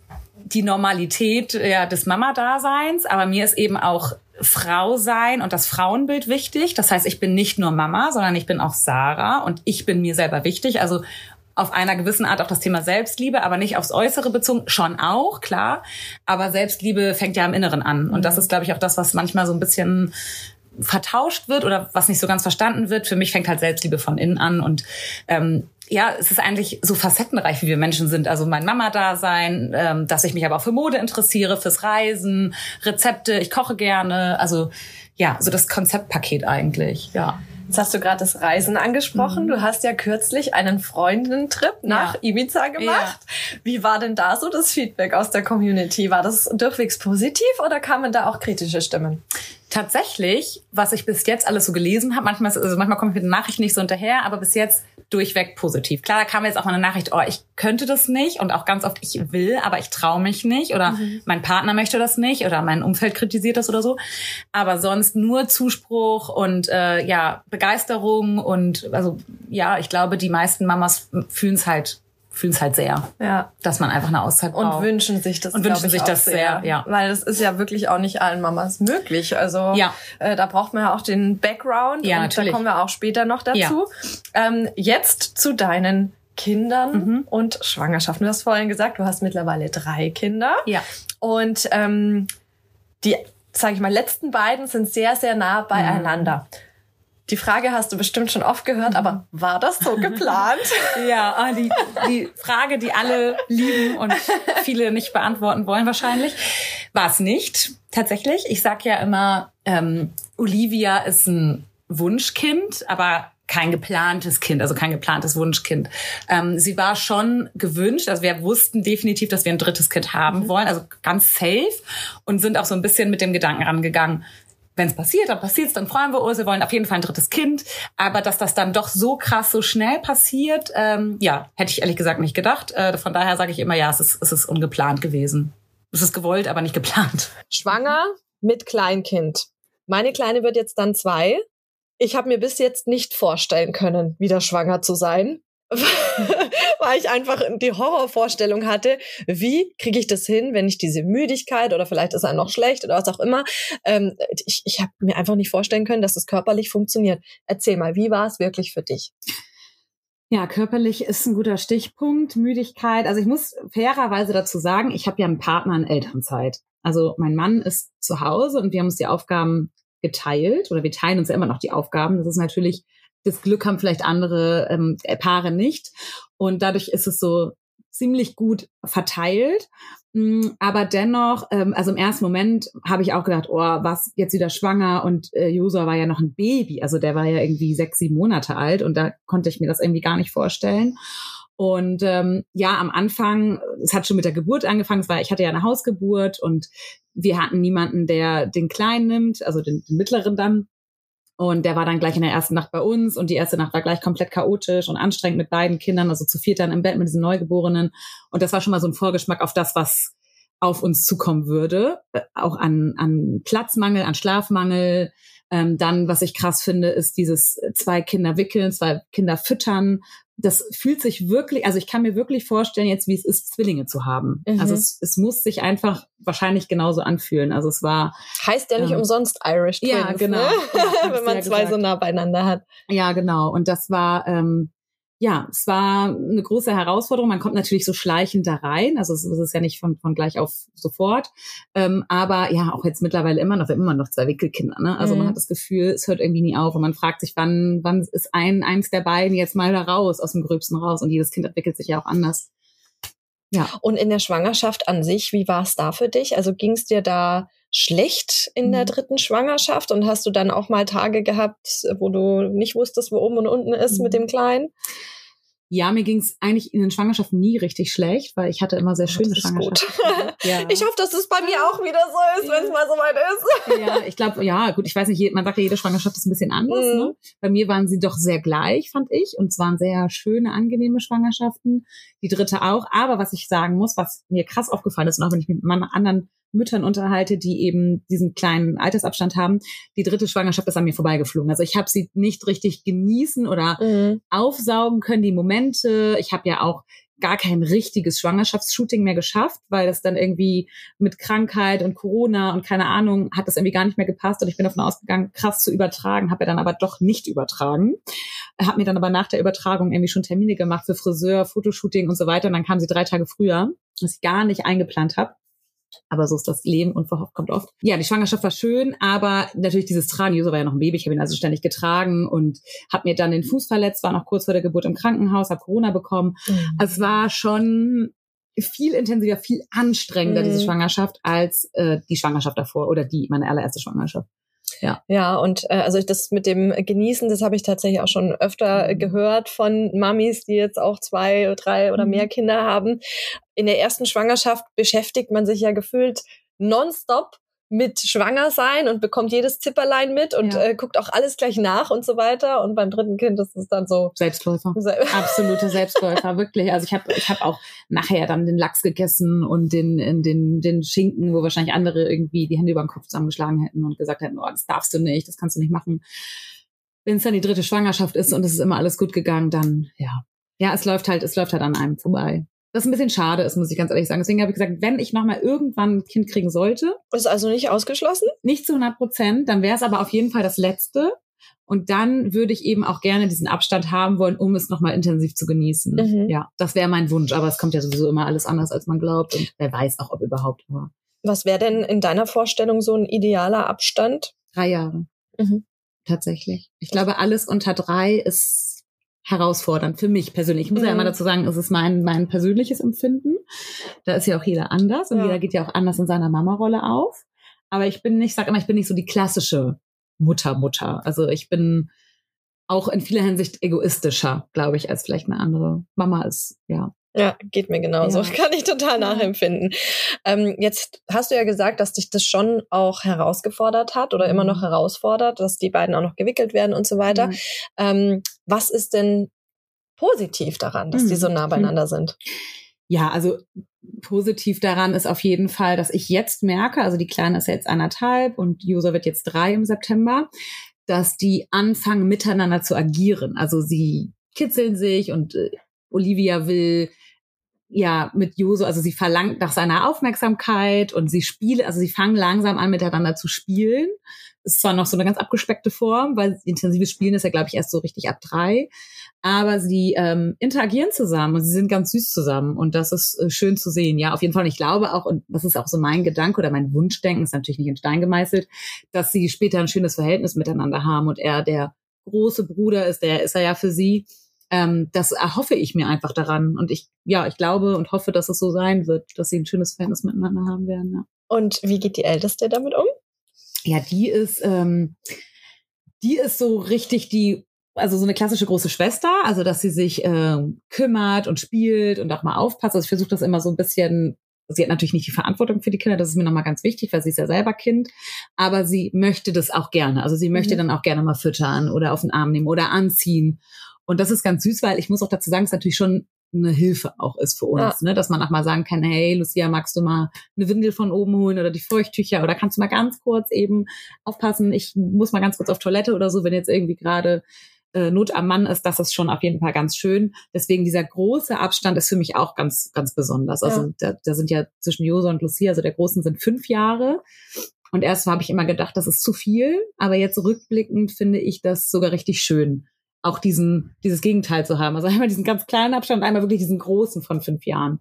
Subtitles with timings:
[0.44, 6.28] die Normalität ja, des Mama-Daseins, aber mir ist eben auch Frau sein und das Frauenbild
[6.28, 6.74] wichtig.
[6.74, 10.00] Das heißt, ich bin nicht nur Mama, sondern ich bin auch Sarah und ich bin
[10.00, 10.80] mir selber wichtig.
[10.80, 11.02] Also
[11.54, 14.62] auf einer gewissen Art auf das Thema Selbstliebe, aber nicht aufs Äußere bezogen.
[14.68, 15.82] Schon auch, klar.
[16.24, 18.10] Aber Selbstliebe fängt ja im Inneren an.
[18.10, 20.14] Und das ist, glaube ich, auch das, was manchmal so ein bisschen
[20.80, 23.08] vertauscht wird oder was nicht so ganz verstanden wird.
[23.08, 24.84] Für mich fängt halt Selbstliebe von innen an und
[25.26, 28.28] ähm, ja, es ist eigentlich so facettenreich, wie wir Menschen sind.
[28.28, 33.38] Also mein Mama-Dasein, ähm, dass ich mich aber auch für Mode interessiere, fürs Reisen, Rezepte,
[33.38, 34.38] ich koche gerne.
[34.40, 34.70] Also
[35.16, 37.38] ja, so das Konzeptpaket eigentlich, ja.
[37.68, 39.44] Jetzt hast du gerade das Reisen angesprochen.
[39.44, 39.48] Mhm.
[39.48, 42.20] Du hast ja kürzlich einen Freundentrip nach ja.
[42.22, 43.20] Ibiza gemacht.
[43.52, 43.58] Ja.
[43.62, 46.10] Wie war denn da so das Feedback aus der Community?
[46.10, 49.22] War das durchwegs positiv oder kamen da auch kritische Stimmen?
[49.68, 53.24] Tatsächlich, was ich bis jetzt alles so gelesen habe, manchmal, also manchmal komme ich mit
[53.24, 56.02] den Nachrichten nicht so hinterher, aber bis jetzt durchweg positiv.
[56.02, 58.64] Klar, da kam jetzt auch mal eine Nachricht, oh, ich könnte das nicht und auch
[58.64, 61.22] ganz oft, ich will, aber ich traue mich nicht oder mhm.
[61.24, 63.96] mein Partner möchte das nicht oder mein Umfeld kritisiert das oder so.
[64.52, 69.18] Aber sonst nur Zuspruch und äh, ja, Begeisterung und also
[69.48, 72.00] ja, ich glaube, die meisten Mamas fühlen es halt
[72.38, 73.50] fühlen es halt sehr, ja.
[73.62, 74.76] dass man einfach eine Auszeit braucht.
[74.76, 75.54] Und wünschen sich das.
[75.54, 76.84] Und wünschen sich das sehr, ja.
[76.86, 79.36] Weil das ist ja wirklich auch nicht allen Mamas möglich.
[79.36, 79.92] Also ja.
[80.20, 82.06] äh, da braucht man ja auch den Background.
[82.06, 82.52] Ja, und natürlich.
[82.52, 83.88] da kommen wir auch später noch dazu.
[84.34, 84.46] Ja.
[84.46, 87.24] Ähm, jetzt zu deinen Kindern mhm.
[87.28, 88.24] und Schwangerschaften.
[88.24, 90.54] Du hast vorhin gesagt, du hast mittlerweile drei Kinder.
[90.64, 90.80] Ja.
[91.18, 92.28] Und ähm,
[93.02, 93.16] die,
[93.50, 96.46] sage ich mal, letzten beiden sind sehr, sehr nah beieinander.
[96.52, 96.67] Mhm.
[97.30, 100.60] Die Frage hast du bestimmt schon oft gehört, aber war das so geplant?
[101.08, 101.70] ja, ah, die,
[102.06, 104.14] die Frage, die alle lieben und
[104.62, 106.34] viele nicht beantworten wollen wahrscheinlich,
[106.92, 107.72] war es nicht.
[107.90, 108.44] Tatsächlich.
[108.48, 114.90] Ich sag ja immer, ähm, Olivia ist ein Wunschkind, aber kein geplantes Kind, also kein
[114.90, 115.88] geplantes Wunschkind.
[116.28, 120.40] Ähm, sie war schon gewünscht, also wir wussten definitiv, dass wir ein drittes Kind haben
[120.40, 120.48] mhm.
[120.48, 121.66] wollen, also ganz safe
[122.24, 124.24] und sind auch so ein bisschen mit dem Gedanken rangegangen,
[124.78, 127.02] wenn es passiert, dann passiert's, dann freuen wir uns, wir wollen auf jeden Fall ein
[127.02, 127.64] drittes Kind.
[127.96, 131.96] Aber dass das dann doch so krass, so schnell passiert, ähm, ja, hätte ich ehrlich
[131.96, 132.70] gesagt nicht gedacht.
[132.72, 135.52] Äh, von daher sage ich immer, ja, es ist, es ist ungeplant gewesen.
[135.90, 137.30] Es ist gewollt, aber nicht geplant.
[137.50, 138.06] Schwanger
[138.40, 139.48] mit Kleinkind.
[139.86, 141.38] Meine Kleine wird jetzt dann zwei.
[141.98, 145.40] Ich habe mir bis jetzt nicht vorstellen können, wieder schwanger zu sein.
[146.78, 151.74] weil ich einfach die Horrorvorstellung hatte, wie kriege ich das hin, wenn ich diese Müdigkeit
[151.74, 153.44] oder vielleicht ist er noch schlecht oder was auch immer.
[153.84, 154.16] Ähm,
[154.46, 157.22] ich ich habe mir einfach nicht vorstellen können, dass es das körperlich funktioniert.
[157.46, 159.12] Erzähl mal, wie war es wirklich für dich?
[160.30, 162.36] Ja, körperlich ist ein guter Stichpunkt.
[162.36, 163.06] Müdigkeit.
[163.06, 166.58] Also ich muss fairerweise dazu sagen, ich habe ja einen Partner in Elternzeit.
[166.82, 169.72] Also mein Mann ist zu Hause und wir haben uns die Aufgaben
[170.02, 172.18] geteilt oder wir teilen uns ja immer noch die Aufgaben.
[172.18, 172.84] Das ist natürlich
[173.24, 175.90] das Glück haben vielleicht andere ähm, Paare nicht.
[176.36, 177.52] Und dadurch ist es so
[177.90, 179.68] ziemlich gut verteilt.
[180.14, 184.32] Mm, aber dennoch, ähm, also im ersten Moment habe ich auch gedacht, oh, was jetzt
[184.32, 187.74] wieder schwanger und äh, Josua war ja noch ein Baby, also der war ja irgendwie
[187.74, 190.94] sechs, sieben Monate alt und da konnte ich mir das irgendwie gar nicht vorstellen.
[191.56, 195.42] Und ähm, ja, am Anfang, es hat schon mit der Geburt angefangen, es ich hatte
[195.42, 196.68] ja eine Hausgeburt und
[197.14, 200.68] wir hatten niemanden, der den Kleinen nimmt, also den, den mittleren dann.
[201.40, 203.72] Und der war dann gleich in der ersten Nacht bei uns und die erste Nacht
[203.72, 206.98] war gleich komplett chaotisch und anstrengend mit beiden Kindern, also zu viert dann im Bett
[206.98, 207.92] mit diesen Neugeborenen.
[208.32, 210.16] Und das war schon mal so ein Vorgeschmack auf das, was
[210.58, 212.00] auf uns zukommen würde.
[212.12, 215.12] Äh, auch an, an Platzmangel, an Schlafmangel.
[215.50, 220.00] Ähm, dann, was ich krass finde, ist dieses zwei Kinder wickeln, zwei Kinder füttern
[220.38, 223.86] das fühlt sich wirklich, also ich kann mir wirklich vorstellen jetzt, wie es ist, Zwillinge
[223.86, 224.44] zu haben.
[224.46, 224.60] Mhm.
[224.60, 227.52] Also es, es muss sich einfach wahrscheinlich genauso anfühlen.
[227.52, 228.14] Also es war.
[228.46, 229.92] Heißt ja nicht ähm, umsonst Irish Twins.
[229.98, 230.38] Ja, genau.
[230.38, 231.12] Ne?
[231.12, 232.62] Wenn man ja zwei so nah beieinander hat.
[232.88, 233.50] Ja, genau.
[233.50, 234.70] Und das war, ähm,
[235.20, 237.28] ja, es war eine große Herausforderung.
[237.28, 238.98] Man kommt natürlich so schleichend da rein.
[238.98, 241.32] Also es, ist ja nicht von, von gleich auf sofort.
[241.74, 244.76] Ähm, aber ja, auch jetzt mittlerweile immer noch, immer noch zwei Wickelkinder.
[244.80, 244.96] Ne?
[244.96, 245.20] Also mhm.
[245.20, 246.76] man hat das Gefühl, es hört irgendwie nie auf.
[246.76, 250.20] Und man fragt sich, wann, wann ist ein, eins der beiden jetzt mal da raus,
[250.20, 251.02] aus dem Gröbsten raus?
[251.02, 252.52] Und jedes Kind entwickelt sich ja auch anders.
[253.50, 253.70] Ja.
[253.80, 256.36] Und in der Schwangerschaft an sich, wie war es da für dich?
[256.36, 258.86] Also ging es dir da schlecht in der mhm.
[258.86, 263.18] dritten Schwangerschaft und hast du dann auch mal Tage gehabt, wo du nicht wusstest, wo
[263.18, 264.04] oben und unten ist mhm.
[264.04, 264.68] mit dem Kleinen?
[265.70, 268.96] Ja, mir ging es eigentlich in den Schwangerschaften nie richtig schlecht, weil ich hatte immer
[268.96, 269.86] sehr schöne Schwangerschaften.
[270.42, 270.60] ja.
[270.70, 273.16] Ich hoffe, dass es bei mir auch wieder so ist, wenn es mal so weit
[273.16, 273.86] ist.
[273.86, 276.30] ja, ich glaube, ja, gut, ich weiß nicht, man sagt ja, jede Schwangerschaft ist ein
[276.30, 276.86] bisschen anders.
[276.86, 276.98] Mhm.
[276.98, 277.16] Ne?
[277.42, 279.34] Bei mir waren sie doch sehr gleich, fand ich.
[279.36, 281.84] Und es waren sehr schöne, angenehme Schwangerschaften.
[282.22, 282.86] Die dritte auch.
[282.90, 285.62] Aber was ich sagen muss, was mir krass aufgefallen ist, und auch wenn ich mit
[285.62, 289.58] meinen anderen Müttern unterhalte, die eben diesen kleinen Altersabstand haben.
[289.96, 291.50] Die dritte Schwangerschaft ist an mir vorbeigeflogen.
[291.50, 294.22] Also ich habe sie nicht richtig genießen oder mhm.
[294.30, 296.16] aufsaugen können, die Momente.
[296.18, 296.84] Ich habe ja auch
[297.20, 302.64] gar kein richtiges Schwangerschaftsshooting mehr geschafft, weil das dann irgendwie mit Krankheit und Corona und
[302.64, 305.62] keine Ahnung hat das irgendwie gar nicht mehr gepasst und ich bin davon ausgegangen, krass
[305.62, 307.94] zu übertragen, habe ja dann aber doch nicht übertragen.
[308.60, 312.16] habe mir dann aber nach der Übertragung irgendwie schon Termine gemacht für Friseur, Fotoshooting und
[312.16, 312.48] so weiter.
[312.48, 313.70] Und dann kam sie drei Tage früher,
[314.00, 315.34] was ich gar nicht eingeplant habe.
[316.08, 317.70] Aber so ist das Leben, unverhofft kommt oft.
[317.80, 320.96] Ja, die Schwangerschaft war schön, aber natürlich dieses Tragen, Joso war ja noch ein Baby,
[320.96, 322.58] ich habe ihn also ständig getragen und
[322.92, 325.60] habe mir dann den Fuß verletzt, war noch kurz vor der Geburt im Krankenhaus, habe
[325.60, 326.34] Corona bekommen.
[326.46, 326.78] Mhm.
[326.80, 328.10] Es war schon
[328.60, 330.46] viel intensiver, viel anstrengender, mhm.
[330.46, 334.28] diese Schwangerschaft, als äh, die Schwangerschaft davor oder die, meine allererste Schwangerschaft.
[334.80, 335.02] Ja.
[335.08, 338.88] Ja, und äh, also das mit dem Genießen, das habe ich tatsächlich auch schon öfter
[338.88, 338.98] mhm.
[338.98, 342.28] gehört von Mamis, die jetzt auch zwei, drei oder mehr mhm.
[342.28, 343.00] Kinder haben.
[343.54, 346.22] In der ersten Schwangerschaft beschäftigt man sich ja gefühlt
[346.58, 347.38] nonstop
[347.70, 350.62] mit schwanger sein und bekommt jedes Zipperlein mit und ja.
[350.62, 352.62] äh, guckt auch alles gleich nach und so weiter.
[352.62, 354.74] Und beim dritten Kind ist es dann so Selbstläufer,
[355.12, 356.72] absolute Selbstläufer, wirklich.
[356.72, 360.82] Also ich habe ich hab auch nachher dann den Lachs gegessen und den den den
[360.82, 364.38] Schinken, wo wahrscheinlich andere irgendwie die Hände über den Kopf zusammengeschlagen hätten und gesagt hätten,
[364.38, 366.02] oh, das darfst du nicht, das kannst du nicht machen.
[367.04, 369.86] Wenn es dann die dritte Schwangerschaft ist und es ist immer alles gut gegangen, dann
[369.96, 370.22] ja,
[370.58, 372.46] ja, es läuft halt, es läuft halt an einem vorbei.
[372.78, 374.20] Das ein bisschen schade ist, muss ich ganz ehrlich sagen.
[374.20, 376.94] Deswegen habe ich gesagt, wenn ich nochmal irgendwann ein Kind kriegen sollte.
[377.12, 378.28] Ist also nicht ausgeschlossen?
[378.44, 379.48] Nicht zu 100 Prozent.
[379.48, 381.10] Dann wäre es aber auf jeden Fall das Letzte.
[381.64, 385.34] Und dann würde ich eben auch gerne diesen Abstand haben wollen, um es nochmal intensiv
[385.34, 385.92] zu genießen.
[385.92, 386.28] Mhm.
[386.30, 387.32] Ja, das wäre mein Wunsch.
[387.32, 389.34] Aber es kommt ja sowieso immer alles anders, als man glaubt.
[389.34, 390.62] Und wer weiß auch, ob überhaupt.
[390.68, 390.92] Aber
[391.24, 394.34] Was wäre denn in deiner Vorstellung so ein idealer Abstand?
[394.54, 395.04] Drei Jahre.
[395.36, 395.64] Mhm.
[396.04, 396.70] Tatsächlich.
[396.78, 398.67] Ich glaube, alles unter drei ist
[399.28, 400.68] herausfordernd für mich persönlich.
[400.68, 400.86] Ich muss mhm.
[400.86, 403.36] ja immer dazu sagen, es ist mein, mein persönliches Empfinden.
[404.04, 405.24] Da ist ja auch jeder anders und ja.
[405.24, 407.24] jeder geht ja auch anders in seiner Mama-Rolle auf.
[407.68, 409.78] Aber ich bin nicht, sag immer, ich bin nicht so die klassische
[410.18, 411.04] Mutter-Mutter.
[411.04, 411.90] Also ich bin
[412.68, 416.94] auch in vieler Hinsicht egoistischer, glaube ich, als vielleicht eine andere Mama ist, ja.
[417.14, 418.20] Ja, geht mir genauso.
[418.20, 418.30] Ja.
[418.36, 419.70] Kann ich total nachempfinden.
[420.24, 424.44] Ähm, jetzt hast du ja gesagt, dass dich das schon auch herausgefordert hat oder immer
[424.44, 424.62] noch mhm.
[424.62, 427.28] herausfordert, dass die beiden auch noch gewickelt werden und so weiter.
[427.28, 427.36] Mhm.
[427.78, 429.30] Ähm, was ist denn
[429.96, 431.08] positiv daran, dass mhm.
[431.08, 432.16] die so nah beieinander sind?
[432.88, 433.38] Ja, also
[434.02, 437.54] positiv daran ist auf jeden Fall, dass ich jetzt merke, also die Kleine ist ja
[437.54, 440.28] jetzt anderthalb und Josa wird jetzt drei im September,
[440.86, 443.36] dass die anfangen miteinander zu agieren.
[443.36, 445.50] Also sie kitzeln sich und äh,
[445.90, 446.90] Olivia will
[447.68, 452.16] ja mit Joso, also sie verlangt nach seiner Aufmerksamkeit und sie spiele, also sie fangen
[452.16, 453.88] langsam an miteinander zu spielen.
[454.44, 457.54] Ist zwar noch so eine ganz abgespeckte Form, weil intensives Spielen ist ja, glaube ich,
[457.54, 458.70] erst so richtig ab drei.
[459.20, 463.28] Aber sie ähm, interagieren zusammen und sie sind ganz süß zusammen und das ist äh,
[463.28, 463.98] schön zu sehen.
[463.98, 464.44] Ja, auf jeden Fall.
[464.44, 467.34] Und ich glaube auch, und das ist auch so mein Gedanke oder mein Wunschdenken, ist
[467.34, 468.48] natürlich nicht in Stein gemeißelt,
[468.92, 471.74] dass sie später ein schönes Verhältnis miteinander haben und er der
[472.06, 474.06] große Bruder ist, der ist er ja für sie
[474.50, 476.56] ähm, das erhoffe ich mir einfach daran.
[476.56, 479.46] Und ich, ja, ich glaube und hoffe, dass es so sein wird, dass sie ein
[479.46, 480.92] schönes Verhältnis miteinander haben werden.
[480.94, 481.04] Ja.
[481.28, 482.86] Und wie geht die Älteste damit um?
[483.64, 484.96] Ja, die ist, ähm,
[486.02, 490.04] die ist so richtig die, also so eine klassische große Schwester, also dass sie sich
[490.04, 490.38] äh,
[490.70, 492.74] kümmert und spielt und auch mal aufpasst.
[492.74, 494.16] Also ich versuche das immer so ein bisschen
[494.48, 496.92] sie hat natürlich nicht die Verantwortung für die Kinder, das ist mir nochmal ganz wichtig,
[496.92, 497.88] weil sie ist ja selber Kind,
[498.36, 500.02] aber sie möchte das auch gerne.
[500.02, 500.58] Also sie möchte mhm.
[500.58, 503.40] dann auch gerne mal füttern oder auf den Arm nehmen oder anziehen.
[503.88, 506.50] Und das ist ganz süß, weil ich muss auch dazu sagen, es natürlich schon eine
[506.50, 507.74] Hilfe auch ist für uns, ja.
[507.80, 507.94] ne?
[507.94, 511.16] dass man auch mal sagen kann, hey, Lucia, magst du mal eine Windel von oben
[511.16, 513.64] holen oder die Feuchttücher oder kannst du mal ganz kurz eben
[514.04, 517.22] aufpassen, ich muss mal ganz kurz auf Toilette oder so, wenn jetzt irgendwie gerade
[517.72, 520.12] äh, Not am Mann ist, das ist schon auf jeden Fall ganz schön.
[520.34, 523.42] Deswegen dieser große Abstand ist für mich auch ganz, ganz besonders.
[523.42, 523.72] Also ja.
[523.78, 527.02] da, da sind ja zwischen Josa und Lucia, also der Großen sind fünf Jahre.
[527.72, 531.40] Und erst habe ich immer gedacht, das ist zu viel, aber jetzt rückblickend finde ich
[531.40, 532.66] das sogar richtig schön
[533.02, 534.76] auch diesen, dieses Gegenteil zu haben.
[534.76, 537.80] Also einmal diesen ganz kleinen Abstand, einmal wirklich diesen großen von fünf Jahren.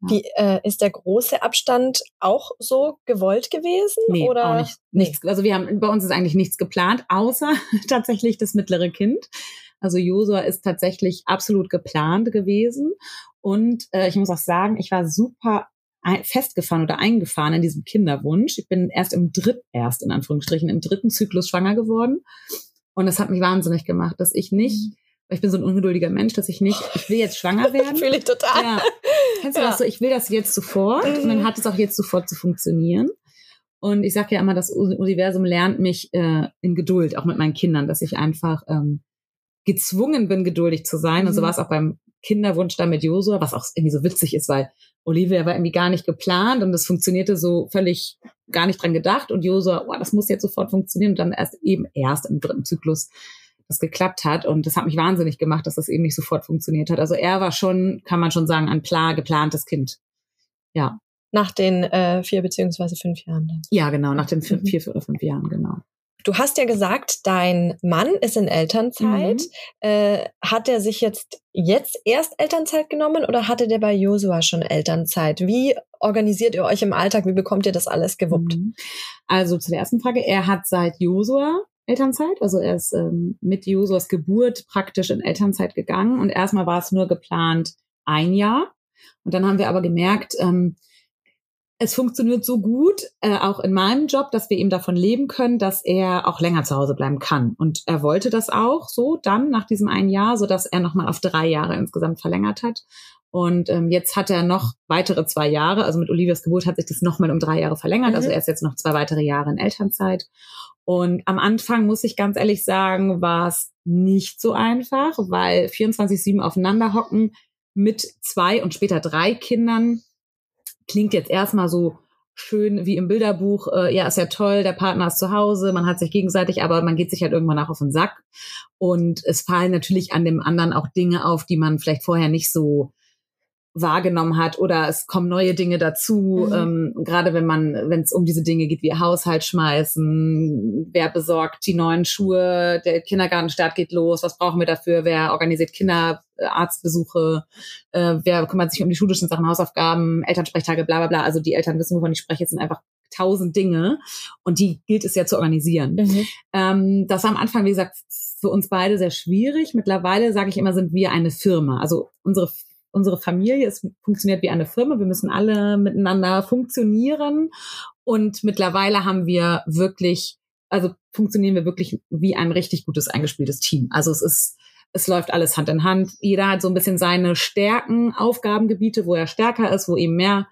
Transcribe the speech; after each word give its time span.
Ja. 0.00 0.08
Wie, 0.10 0.22
äh, 0.36 0.60
ist 0.64 0.80
der 0.80 0.90
große 0.90 1.42
Abstand 1.42 2.00
auch 2.20 2.52
so 2.58 2.98
gewollt 3.04 3.50
gewesen? 3.50 4.02
Nee, 4.08 4.28
oder? 4.28 4.50
auch 4.50 4.60
nicht. 4.60 4.78
Nichts. 4.92 5.24
Also 5.26 5.42
wir 5.42 5.54
haben, 5.54 5.78
bei 5.78 5.88
uns 5.88 6.04
ist 6.04 6.10
eigentlich 6.10 6.34
nichts 6.34 6.56
geplant, 6.56 7.04
außer 7.08 7.52
tatsächlich 7.88 8.38
das 8.38 8.54
mittlere 8.54 8.90
Kind. 8.90 9.26
Also 9.80 9.98
Josua 9.98 10.40
ist 10.40 10.62
tatsächlich 10.62 11.22
absolut 11.26 11.70
geplant 11.70 12.32
gewesen. 12.32 12.92
Und 13.40 13.84
äh, 13.92 14.08
ich 14.08 14.16
muss 14.16 14.30
auch 14.30 14.38
sagen, 14.38 14.76
ich 14.78 14.90
war 14.90 15.06
super 15.06 15.68
festgefahren 16.22 16.84
oder 16.84 16.98
eingefahren 16.98 17.54
in 17.54 17.62
diesem 17.62 17.84
Kinderwunsch. 17.84 18.56
Ich 18.56 18.68
bin 18.68 18.88
erst 18.88 19.12
im 19.12 19.30
dritten, 19.32 19.66
erst 19.72 20.02
in 20.02 20.10
Anführungsstrichen, 20.10 20.68
im 20.68 20.80
dritten 20.80 21.10
Zyklus 21.10 21.48
schwanger 21.48 21.74
geworden. 21.74 22.22
Und 22.98 23.06
das 23.06 23.20
hat 23.20 23.30
mich 23.30 23.40
wahnsinnig 23.40 23.84
gemacht, 23.84 24.16
dass 24.18 24.34
ich 24.34 24.50
nicht, 24.50 24.88
mhm. 24.88 24.96
weil 25.28 25.36
ich 25.36 25.40
bin 25.40 25.52
so 25.52 25.56
ein 25.56 25.62
ungeduldiger 25.62 26.10
Mensch, 26.10 26.32
dass 26.32 26.48
ich 26.48 26.60
nicht, 26.60 26.82
ich 26.96 27.08
will 27.08 27.18
jetzt 27.18 27.38
schwanger 27.38 27.72
werden. 27.72 27.96
Fühle 27.96 28.16
ich 28.16 28.24
total. 28.24 28.60
Ja. 28.60 28.82
Kennst 29.40 29.56
du 29.56 29.62
ja. 29.62 29.68
das 29.68 29.78
so? 29.78 29.84
Ich 29.84 30.00
will 30.00 30.10
das 30.10 30.30
jetzt 30.30 30.52
sofort 30.52 31.06
mhm. 31.06 31.22
und 31.22 31.28
dann 31.28 31.44
hat 31.44 31.56
es 31.58 31.66
auch 31.68 31.76
jetzt 31.76 31.94
sofort 31.94 32.28
zu 32.28 32.34
funktionieren. 32.34 33.08
Und 33.78 34.02
ich 34.02 34.14
sage 34.14 34.34
ja 34.34 34.40
immer, 34.40 34.52
das 34.52 34.68
Universum 34.70 35.44
lernt 35.44 35.78
mich 35.78 36.12
äh, 36.12 36.48
in 36.60 36.74
Geduld, 36.74 37.16
auch 37.16 37.24
mit 37.24 37.38
meinen 37.38 37.54
Kindern, 37.54 37.86
dass 37.86 38.02
ich 38.02 38.16
einfach 38.16 38.64
ähm, 38.66 39.04
gezwungen 39.64 40.26
bin, 40.26 40.42
geduldig 40.42 40.84
zu 40.84 40.98
sein. 40.98 41.22
Mhm. 41.22 41.28
Und 41.28 41.34
so 41.34 41.40
mhm. 41.40 41.44
war 41.44 41.50
es 41.52 41.60
auch 41.60 41.68
beim 41.68 42.00
Kinderwunsch 42.22 42.76
da 42.76 42.86
mit 42.86 43.02
Josua, 43.02 43.40
was 43.40 43.54
auch 43.54 43.64
irgendwie 43.74 43.96
so 43.96 44.02
witzig 44.02 44.34
ist, 44.34 44.48
weil 44.48 44.70
Olivia 45.04 45.46
war 45.46 45.54
irgendwie 45.54 45.72
gar 45.72 45.88
nicht 45.88 46.04
geplant 46.04 46.62
und 46.62 46.74
es 46.74 46.86
funktionierte 46.86 47.36
so 47.36 47.68
völlig 47.68 48.18
gar 48.50 48.66
nicht 48.66 48.82
dran 48.82 48.92
gedacht 48.92 49.30
und 49.30 49.44
Josua, 49.44 49.84
oh, 49.86 49.94
das 49.98 50.12
muss 50.12 50.28
jetzt 50.28 50.42
sofort 50.42 50.70
funktionieren 50.70 51.12
und 51.12 51.18
dann 51.18 51.32
erst 51.32 51.56
eben 51.62 51.86
erst 51.94 52.26
im 52.26 52.40
dritten 52.40 52.64
Zyklus 52.64 53.08
das 53.68 53.78
geklappt 53.78 54.24
hat 54.24 54.46
und 54.46 54.66
das 54.66 54.76
hat 54.76 54.86
mich 54.86 54.96
wahnsinnig 54.96 55.38
gemacht, 55.38 55.66
dass 55.66 55.74
das 55.74 55.88
eben 55.88 56.02
nicht 56.02 56.16
sofort 56.16 56.46
funktioniert 56.46 56.90
hat. 56.90 56.98
Also 56.98 57.14
er 57.14 57.40
war 57.40 57.52
schon, 57.52 58.02
kann 58.04 58.18
man 58.18 58.30
schon 58.30 58.46
sagen, 58.46 58.68
ein 58.68 58.82
klar 58.82 59.14
geplantes 59.14 59.66
Kind. 59.66 59.98
Ja. 60.72 60.98
Nach 61.32 61.52
den 61.52 61.84
äh, 61.84 62.22
vier 62.22 62.40
beziehungsweise 62.40 62.96
fünf 62.96 63.20
Jahren 63.26 63.46
dann. 63.46 63.62
Ja, 63.70 63.90
genau, 63.90 64.14
nach 64.14 64.26
den 64.26 64.40
fünf, 64.40 64.62
mhm. 64.62 64.66
vier 64.66 64.88
oder 64.88 65.02
fünf 65.02 65.22
Jahren, 65.22 65.48
genau. 65.50 65.76
Du 66.28 66.34
hast 66.34 66.58
ja 66.58 66.66
gesagt, 66.66 67.26
dein 67.26 67.78
Mann 67.80 68.08
ist 68.20 68.36
in 68.36 68.48
Elternzeit. 68.48 69.40
Mhm. 69.40 69.48
Äh, 69.80 70.26
hat 70.44 70.68
er 70.68 70.82
sich 70.82 71.00
jetzt 71.00 71.40
jetzt 71.54 71.98
erst 72.04 72.34
Elternzeit 72.36 72.90
genommen 72.90 73.24
oder 73.24 73.48
hatte 73.48 73.66
der 73.66 73.78
bei 73.78 73.94
Josua 73.94 74.42
schon 74.42 74.60
Elternzeit? 74.60 75.40
Wie 75.40 75.74
organisiert 76.00 76.54
ihr 76.54 76.64
euch 76.64 76.82
im 76.82 76.92
Alltag? 76.92 77.24
Wie 77.24 77.32
bekommt 77.32 77.64
ihr 77.64 77.72
das 77.72 77.86
alles 77.86 78.18
gewuppt? 78.18 78.56
Mhm. 78.56 78.74
Also 79.26 79.56
zu 79.56 79.70
der 79.70 79.80
ersten 79.80 80.00
Frage. 80.00 80.20
Er 80.20 80.46
hat 80.46 80.66
seit 80.66 80.96
Josua 81.00 81.62
Elternzeit. 81.86 82.42
Also 82.42 82.58
er 82.58 82.74
ist 82.74 82.92
ähm, 82.92 83.38
mit 83.40 83.66
Josuas 83.66 84.08
Geburt 84.08 84.66
praktisch 84.70 85.08
in 85.08 85.22
Elternzeit 85.22 85.74
gegangen. 85.74 86.20
Und 86.20 86.28
erstmal 86.28 86.66
war 86.66 86.78
es 86.78 86.92
nur 86.92 87.08
geplant 87.08 87.72
ein 88.04 88.34
Jahr. 88.34 88.74
Und 89.24 89.32
dann 89.32 89.46
haben 89.46 89.58
wir 89.58 89.70
aber 89.70 89.80
gemerkt, 89.80 90.34
ähm, 90.40 90.76
es 91.80 91.94
funktioniert 91.94 92.44
so 92.44 92.60
gut, 92.60 93.02
äh, 93.20 93.38
auch 93.38 93.60
in 93.60 93.72
meinem 93.72 94.08
Job, 94.08 94.32
dass 94.32 94.50
wir 94.50 94.58
ihm 94.58 94.68
davon 94.68 94.96
leben 94.96 95.28
können, 95.28 95.58
dass 95.58 95.84
er 95.84 96.26
auch 96.26 96.40
länger 96.40 96.64
zu 96.64 96.74
Hause 96.74 96.94
bleiben 96.94 97.20
kann. 97.20 97.54
Und 97.56 97.82
er 97.86 98.02
wollte 98.02 98.30
das 98.30 98.48
auch 98.48 98.88
so 98.88 99.16
dann 99.22 99.50
nach 99.50 99.64
diesem 99.64 99.88
einen 99.88 100.08
Jahr, 100.08 100.36
so 100.36 100.46
dass 100.46 100.66
er 100.66 100.80
nochmal 100.80 101.08
auf 101.08 101.20
drei 101.20 101.46
Jahre 101.46 101.76
insgesamt 101.76 102.20
verlängert 102.20 102.64
hat. 102.64 102.82
Und 103.30 103.68
ähm, 103.68 103.90
jetzt 103.90 104.16
hat 104.16 104.30
er 104.30 104.42
noch 104.42 104.72
weitere 104.88 105.24
zwei 105.26 105.48
Jahre, 105.48 105.84
also 105.84 106.00
mit 106.00 106.10
Olivias 106.10 106.42
Geburt 106.42 106.66
hat 106.66 106.76
sich 106.76 106.86
das 106.86 107.02
nochmal 107.02 107.30
um 107.30 107.38
drei 107.38 107.60
Jahre 107.60 107.76
verlängert. 107.76 108.14
Also 108.14 108.28
mhm. 108.28 108.28
Also 108.28 108.30
er 108.32 108.38
ist 108.38 108.48
jetzt 108.48 108.62
noch 108.62 108.74
zwei 108.74 108.94
weitere 108.94 109.22
Jahre 109.22 109.50
in 109.50 109.58
Elternzeit. 109.58 110.26
Und 110.84 111.22
am 111.26 111.38
Anfang, 111.38 111.86
muss 111.86 112.02
ich 112.02 112.16
ganz 112.16 112.36
ehrlich 112.38 112.64
sagen, 112.64 113.20
war 113.20 113.48
es 113.48 113.70
nicht 113.84 114.40
so 114.40 114.52
einfach, 114.52 115.12
weil 115.18 115.66
24-7 115.66 116.40
aufeinander 116.40 116.94
hocken 116.94 117.32
mit 117.74 118.02
zwei 118.22 118.62
und 118.62 118.74
später 118.74 118.98
drei 118.98 119.34
Kindern 119.34 120.00
klingt 120.88 121.14
jetzt 121.14 121.30
erstmal 121.30 121.68
so 121.68 121.98
schön 122.34 122.86
wie 122.86 122.96
im 122.96 123.08
Bilderbuch, 123.08 123.68
äh, 123.74 123.94
ja, 123.94 124.06
ist 124.06 124.16
ja 124.16 124.26
toll, 124.26 124.62
der 124.62 124.72
Partner 124.72 125.08
ist 125.08 125.18
zu 125.18 125.32
Hause, 125.32 125.72
man 125.72 125.86
hat 125.86 125.98
sich 125.98 126.10
gegenseitig, 126.10 126.62
aber 126.62 126.82
man 126.82 126.94
geht 126.94 127.10
sich 127.10 127.22
halt 127.22 127.32
irgendwann 127.32 127.58
auch 127.58 127.68
auf 127.68 127.78
den 127.78 127.90
Sack. 127.90 128.22
Und 128.78 129.22
es 129.24 129.42
fallen 129.42 129.72
natürlich 129.72 130.12
an 130.12 130.24
dem 130.24 130.40
anderen 130.40 130.72
auch 130.72 130.86
Dinge 130.88 131.24
auf, 131.24 131.44
die 131.44 131.56
man 131.56 131.78
vielleicht 131.80 132.04
vorher 132.04 132.28
nicht 132.28 132.52
so 132.52 132.92
wahrgenommen 133.74 134.36
hat 134.36 134.58
oder 134.58 134.88
es 134.88 135.06
kommen 135.06 135.28
neue 135.28 135.54
Dinge 135.54 135.78
dazu, 135.78 136.46
mhm. 136.48 136.52
ähm, 136.52 137.04
gerade 137.04 137.34
wenn 137.34 137.46
man, 137.46 137.74
wenn 137.88 138.00
es 138.00 138.12
um 138.12 138.24
diese 138.24 138.42
Dinge 138.42 138.66
geht 138.66 138.82
wie 138.82 138.94
Haushalt 138.94 139.44
schmeißen, 139.44 140.90
wer 140.92 141.08
besorgt 141.10 141.66
die 141.66 141.74
neuen 141.74 142.04
Schuhe, 142.04 142.80
der 142.84 143.02
Kindergartenstart 143.02 143.74
geht 143.74 143.92
los, 143.92 144.22
was 144.22 144.38
brauchen 144.38 144.58
wir 144.58 144.66
dafür, 144.66 145.04
wer 145.04 145.32
organisiert 145.32 145.72
Kinderarztbesuche, 145.72 147.44
äh, 147.92 148.16
wer 148.24 148.46
kümmert 148.46 148.72
sich 148.72 148.82
um 148.82 148.88
die 148.88 148.96
schulischen 148.96 149.28
Sachen, 149.28 149.46
Hausaufgaben, 149.46 150.22
Elternsprechtage, 150.24 150.84
bla 150.84 150.98
bla 150.98 151.06
bla. 151.08 151.22
Also 151.22 151.40
die 151.40 151.54
Eltern 151.54 151.78
wissen, 151.78 151.96
wovon 151.96 152.12
ich 152.12 152.18
spreche, 152.18 152.44
es 152.44 152.50
sind 152.50 152.60
einfach 152.60 152.80
tausend 153.14 153.56
Dinge 153.56 153.98
und 154.44 154.58
die 154.58 154.80
gilt 154.86 155.04
es 155.04 155.14
ja 155.14 155.24
zu 155.24 155.36
organisieren. 155.36 155.94
Mhm. 155.94 156.26
Ähm, 156.52 157.06
das 157.08 157.24
war 157.24 157.30
am 157.30 157.36
Anfang, 157.36 157.64
wie 157.64 157.70
gesagt, 157.70 157.96
für 158.40 158.48
uns 158.48 158.68
beide 158.68 158.98
sehr 158.98 159.10
schwierig. 159.10 159.74
Mittlerweile 159.74 160.32
sage 160.32 160.50
ich 160.50 160.58
immer, 160.58 160.72
sind 160.72 160.92
wir 160.92 161.10
eine 161.10 161.30
Firma. 161.30 161.80
Also 161.80 162.10
unsere 162.22 162.48
unsere 162.90 163.18
Familie, 163.18 163.66
es 163.66 163.86
funktioniert 164.02 164.42
wie 164.42 164.50
eine 164.50 164.66
Firma, 164.66 164.98
wir 164.98 165.06
müssen 165.06 165.30
alle 165.30 165.76
miteinander 165.76 166.42
funktionieren 166.42 167.50
und 168.04 168.42
mittlerweile 168.44 169.04
haben 169.04 169.26
wir 169.26 169.62
wirklich, 169.66 170.38
also 170.68 170.94
funktionieren 171.12 171.54
wir 171.54 171.64
wirklich 171.64 172.00
wie 172.10 172.36
ein 172.36 172.52
richtig 172.52 172.86
gutes 172.86 173.08
eingespieltes 173.08 173.60
Team. 173.60 173.88
Also 173.90 174.10
es 174.10 174.22
ist, 174.22 174.56
es 174.92 175.06
läuft 175.06 175.32
alles 175.32 175.56
Hand 175.56 175.68
in 175.68 175.84
Hand. 175.84 176.12
Jeder 176.20 176.48
hat 176.48 176.62
so 176.62 176.68
ein 176.68 176.74
bisschen 176.74 176.98
seine 176.98 177.36
Stärken, 177.36 178.14
Aufgabengebiete, 178.14 179.04
wo 179.04 179.14
er 179.14 179.26
stärker 179.26 179.70
ist, 179.72 179.88
wo 179.88 179.96
ihm 179.96 180.16
mehr, 180.16 180.48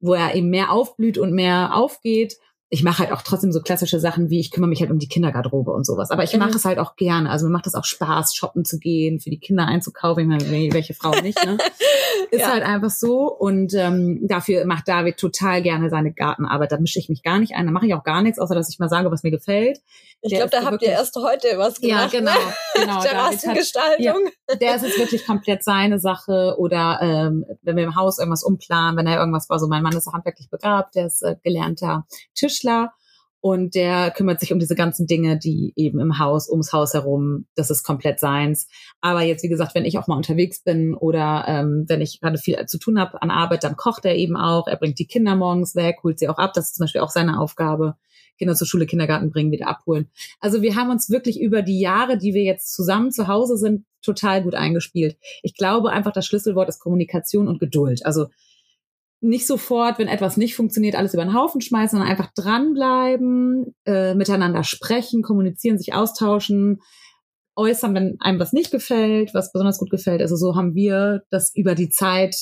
wo 0.00 0.14
er 0.14 0.34
eben 0.34 0.50
mehr 0.50 0.70
aufblüht 0.70 1.16
und 1.16 1.32
mehr 1.32 1.74
aufgeht 1.74 2.36
ich 2.72 2.82
mache 2.82 3.00
halt 3.00 3.12
auch 3.12 3.20
trotzdem 3.20 3.52
so 3.52 3.60
klassische 3.60 4.00
Sachen 4.00 4.30
wie 4.30 4.40
ich 4.40 4.50
kümmere 4.50 4.70
mich 4.70 4.80
halt 4.80 4.90
um 4.90 4.98
die 4.98 5.06
Kindergarderobe 5.06 5.72
und 5.72 5.84
sowas. 5.84 6.10
Aber 6.10 6.24
ich 6.24 6.32
mhm. 6.32 6.38
mache 6.38 6.56
es 6.56 6.64
halt 6.64 6.78
auch 6.78 6.96
gerne. 6.96 7.28
Also 7.28 7.44
mir 7.44 7.52
macht 7.52 7.66
es 7.66 7.74
auch 7.74 7.84
Spaß, 7.84 8.34
shoppen 8.34 8.64
zu 8.64 8.78
gehen, 8.78 9.20
für 9.20 9.28
die 9.28 9.38
Kinder 9.38 9.66
einzukaufen. 9.66 10.22
Ich 10.22 10.48
meine, 10.48 10.72
welche 10.72 10.94
Frau 10.94 11.10
nicht, 11.20 11.44
ne? 11.44 11.58
Ist 12.30 12.40
ja. 12.40 12.52
halt 12.52 12.62
einfach 12.62 12.90
so. 12.90 13.32
Und 13.32 13.74
ähm, 13.74 14.20
dafür 14.26 14.64
macht 14.64 14.88
David 14.88 15.16
total 15.16 15.62
gerne 15.62 15.90
seine 15.90 16.12
Gartenarbeit. 16.12 16.72
Da 16.72 16.78
mische 16.78 16.98
ich 16.98 17.08
mich 17.08 17.22
gar 17.22 17.38
nicht 17.38 17.54
ein. 17.54 17.66
Da 17.66 17.72
mache 17.72 17.86
ich 17.86 17.94
auch 17.94 18.04
gar 18.04 18.22
nichts, 18.22 18.38
außer 18.38 18.54
dass 18.54 18.70
ich 18.70 18.78
mal 18.78 18.88
sage, 18.88 19.10
was 19.10 19.22
mir 19.22 19.30
gefällt. 19.30 19.80
Ich 20.20 20.32
glaube, 20.32 20.50
da 20.50 20.64
habt 20.64 20.82
ihr 20.82 20.88
erst 20.88 21.16
heute 21.16 21.58
was 21.58 21.80
gemacht. 21.80 22.12
Ja, 22.12 22.20
genau. 22.20 22.32
Ne? 22.32 22.54
genau 22.74 23.00
Terrassengestaltung. 23.02 24.04
Ja, 24.48 24.54
der 24.56 24.76
ist 24.76 24.84
jetzt 24.84 24.98
wirklich 24.98 25.26
komplett 25.26 25.64
seine 25.64 25.98
Sache. 25.98 26.54
Oder 26.58 27.00
ähm, 27.02 27.44
wenn 27.62 27.76
wir 27.76 27.84
im 27.84 27.96
Haus 27.96 28.18
irgendwas 28.18 28.44
umplanen, 28.44 28.96
wenn 28.96 29.06
er 29.06 29.18
irgendwas 29.18 29.50
war, 29.50 29.58
so 29.58 29.66
mein 29.66 29.82
Mann 29.82 29.96
ist 29.96 30.12
handwerklich 30.12 30.48
begabt, 30.50 30.94
der 30.94 31.06
ist 31.06 31.22
äh, 31.22 31.36
gelernter 31.42 32.06
Tischler 32.34 32.92
und 33.42 33.74
der 33.74 34.12
kümmert 34.12 34.38
sich 34.38 34.52
um 34.52 34.60
diese 34.60 34.76
ganzen 34.76 35.08
Dinge, 35.08 35.36
die 35.36 35.72
eben 35.74 35.98
im 35.98 36.20
Haus, 36.20 36.48
ums 36.48 36.72
Haus 36.72 36.94
herum, 36.94 37.46
das 37.56 37.70
ist 37.70 37.82
komplett 37.82 38.20
seins. 38.20 38.68
Aber 39.00 39.22
jetzt, 39.22 39.42
wie 39.42 39.48
gesagt, 39.48 39.74
wenn 39.74 39.84
ich 39.84 39.98
auch 39.98 40.06
mal 40.06 40.16
unterwegs 40.16 40.62
bin 40.62 40.94
oder 40.94 41.44
ähm, 41.48 41.84
wenn 41.88 42.00
ich 42.00 42.20
gerade 42.20 42.38
viel 42.38 42.64
zu 42.66 42.78
tun 42.78 43.00
habe 43.00 43.20
an 43.20 43.32
Arbeit, 43.32 43.64
dann 43.64 43.76
kocht 43.76 44.04
er 44.04 44.14
eben 44.14 44.36
auch. 44.36 44.68
Er 44.68 44.76
bringt 44.76 45.00
die 45.00 45.08
Kinder 45.08 45.34
morgens 45.34 45.74
weg, 45.74 45.96
holt 46.04 46.20
sie 46.20 46.28
auch 46.28 46.38
ab. 46.38 46.52
Das 46.54 46.66
ist 46.66 46.76
zum 46.76 46.84
Beispiel 46.84 47.00
auch 47.00 47.10
seine 47.10 47.40
Aufgabe. 47.40 47.96
Kinder 48.38 48.54
zur 48.54 48.68
Schule, 48.68 48.86
Kindergarten 48.86 49.32
bringen, 49.32 49.50
wieder 49.50 49.66
abholen. 49.66 50.08
Also 50.38 50.62
wir 50.62 50.76
haben 50.76 50.90
uns 50.90 51.10
wirklich 51.10 51.40
über 51.40 51.62
die 51.62 51.80
Jahre, 51.80 52.18
die 52.18 52.34
wir 52.34 52.44
jetzt 52.44 52.72
zusammen 52.72 53.10
zu 53.10 53.26
Hause 53.26 53.56
sind, 53.56 53.86
total 54.02 54.44
gut 54.44 54.54
eingespielt. 54.54 55.16
Ich 55.42 55.56
glaube 55.56 55.90
einfach, 55.90 56.12
das 56.12 56.26
Schlüsselwort 56.26 56.68
ist 56.68 56.78
Kommunikation 56.78 57.48
und 57.48 57.58
Geduld. 57.58 58.06
Also 58.06 58.28
nicht 59.22 59.46
sofort, 59.46 59.98
wenn 59.98 60.08
etwas 60.08 60.36
nicht 60.36 60.56
funktioniert, 60.56 60.96
alles 60.96 61.14
über 61.14 61.24
den 61.24 61.34
Haufen 61.34 61.60
schmeißen, 61.60 61.96
sondern 61.96 62.10
einfach 62.10 62.32
dranbleiben, 62.34 63.74
äh, 63.86 64.14
miteinander 64.14 64.64
sprechen, 64.64 65.22
kommunizieren, 65.22 65.78
sich 65.78 65.94
austauschen, 65.94 66.80
äußern, 67.54 67.94
wenn 67.94 68.16
einem 68.20 68.40
was 68.40 68.52
nicht 68.52 68.72
gefällt, 68.72 69.32
was 69.32 69.52
besonders 69.52 69.78
gut 69.78 69.90
gefällt. 69.90 70.22
Also 70.22 70.36
so 70.36 70.56
haben 70.56 70.74
wir 70.74 71.22
das 71.30 71.54
über 71.54 71.74
die 71.74 71.88
Zeit 71.88 72.36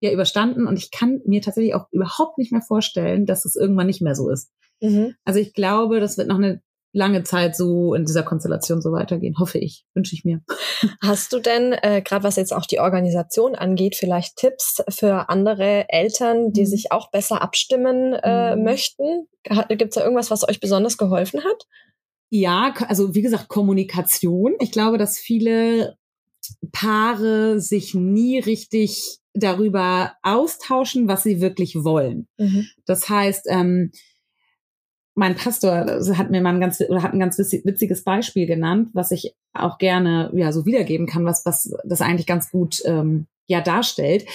ja 0.00 0.12
überstanden 0.12 0.66
und 0.66 0.78
ich 0.78 0.90
kann 0.90 1.20
mir 1.24 1.40
tatsächlich 1.40 1.74
auch 1.74 1.86
überhaupt 1.90 2.36
nicht 2.36 2.52
mehr 2.52 2.60
vorstellen, 2.60 3.24
dass 3.24 3.46
es 3.46 3.56
irgendwann 3.56 3.86
nicht 3.86 4.02
mehr 4.02 4.14
so 4.14 4.28
ist. 4.28 4.50
Mhm. 4.82 5.14
Also 5.24 5.40
ich 5.40 5.54
glaube, 5.54 6.00
das 6.00 6.18
wird 6.18 6.28
noch 6.28 6.36
eine 6.36 6.60
lange 6.96 7.24
Zeit 7.24 7.54
so 7.54 7.92
in 7.94 8.06
dieser 8.06 8.22
Konstellation 8.22 8.80
so 8.80 8.90
weitergehen, 8.90 9.38
hoffe 9.38 9.58
ich, 9.58 9.84
wünsche 9.94 10.14
ich 10.14 10.24
mir. 10.24 10.40
Hast 11.02 11.32
du 11.32 11.40
denn, 11.40 11.74
äh, 11.74 12.00
gerade 12.02 12.24
was 12.24 12.36
jetzt 12.36 12.54
auch 12.54 12.64
die 12.64 12.80
Organisation 12.80 13.54
angeht, 13.54 13.96
vielleicht 13.96 14.36
Tipps 14.36 14.82
für 14.88 15.28
andere 15.28 15.84
Eltern, 15.90 16.52
die 16.52 16.62
mhm. 16.62 16.66
sich 16.66 16.92
auch 16.92 17.10
besser 17.10 17.42
abstimmen 17.42 18.14
äh, 18.14 18.56
mhm. 18.56 18.64
möchten? 18.64 19.28
Gibt 19.68 19.90
es 19.90 19.94
da 19.94 20.02
irgendwas, 20.02 20.30
was 20.30 20.48
euch 20.48 20.58
besonders 20.58 20.96
geholfen 20.96 21.44
hat? 21.44 21.66
Ja, 22.30 22.72
also 22.88 23.14
wie 23.14 23.22
gesagt, 23.22 23.48
Kommunikation. 23.48 24.54
Ich 24.58 24.72
glaube, 24.72 24.96
dass 24.96 25.18
viele 25.18 25.96
Paare 26.72 27.60
sich 27.60 27.94
nie 27.94 28.38
richtig 28.38 29.18
darüber 29.34 30.14
austauschen, 30.22 31.08
was 31.08 31.24
sie 31.24 31.42
wirklich 31.42 31.74
wollen. 31.76 32.26
Mhm. 32.38 32.66
Das 32.86 33.10
heißt, 33.10 33.46
ähm, 33.50 33.92
mein 35.16 35.34
Pastor 35.34 35.98
hat 36.16 36.30
mir 36.30 36.42
mal 36.42 36.54
ein 36.54 36.60
ganz 36.60 36.80
oder 36.80 37.02
hat 37.02 37.14
ein 37.14 37.18
ganz 37.18 37.38
witziges 37.38 38.04
Beispiel 38.04 38.46
genannt, 38.46 38.90
was 38.92 39.10
ich 39.10 39.34
auch 39.54 39.78
gerne 39.78 40.30
ja 40.34 40.52
so 40.52 40.66
wiedergeben 40.66 41.06
kann, 41.06 41.24
was 41.24 41.44
was 41.46 41.74
das 41.84 42.02
eigentlich 42.02 42.26
ganz 42.26 42.50
gut 42.50 42.82
ähm, 42.84 43.26
ja 43.46 43.62
darstellt. 43.62 44.26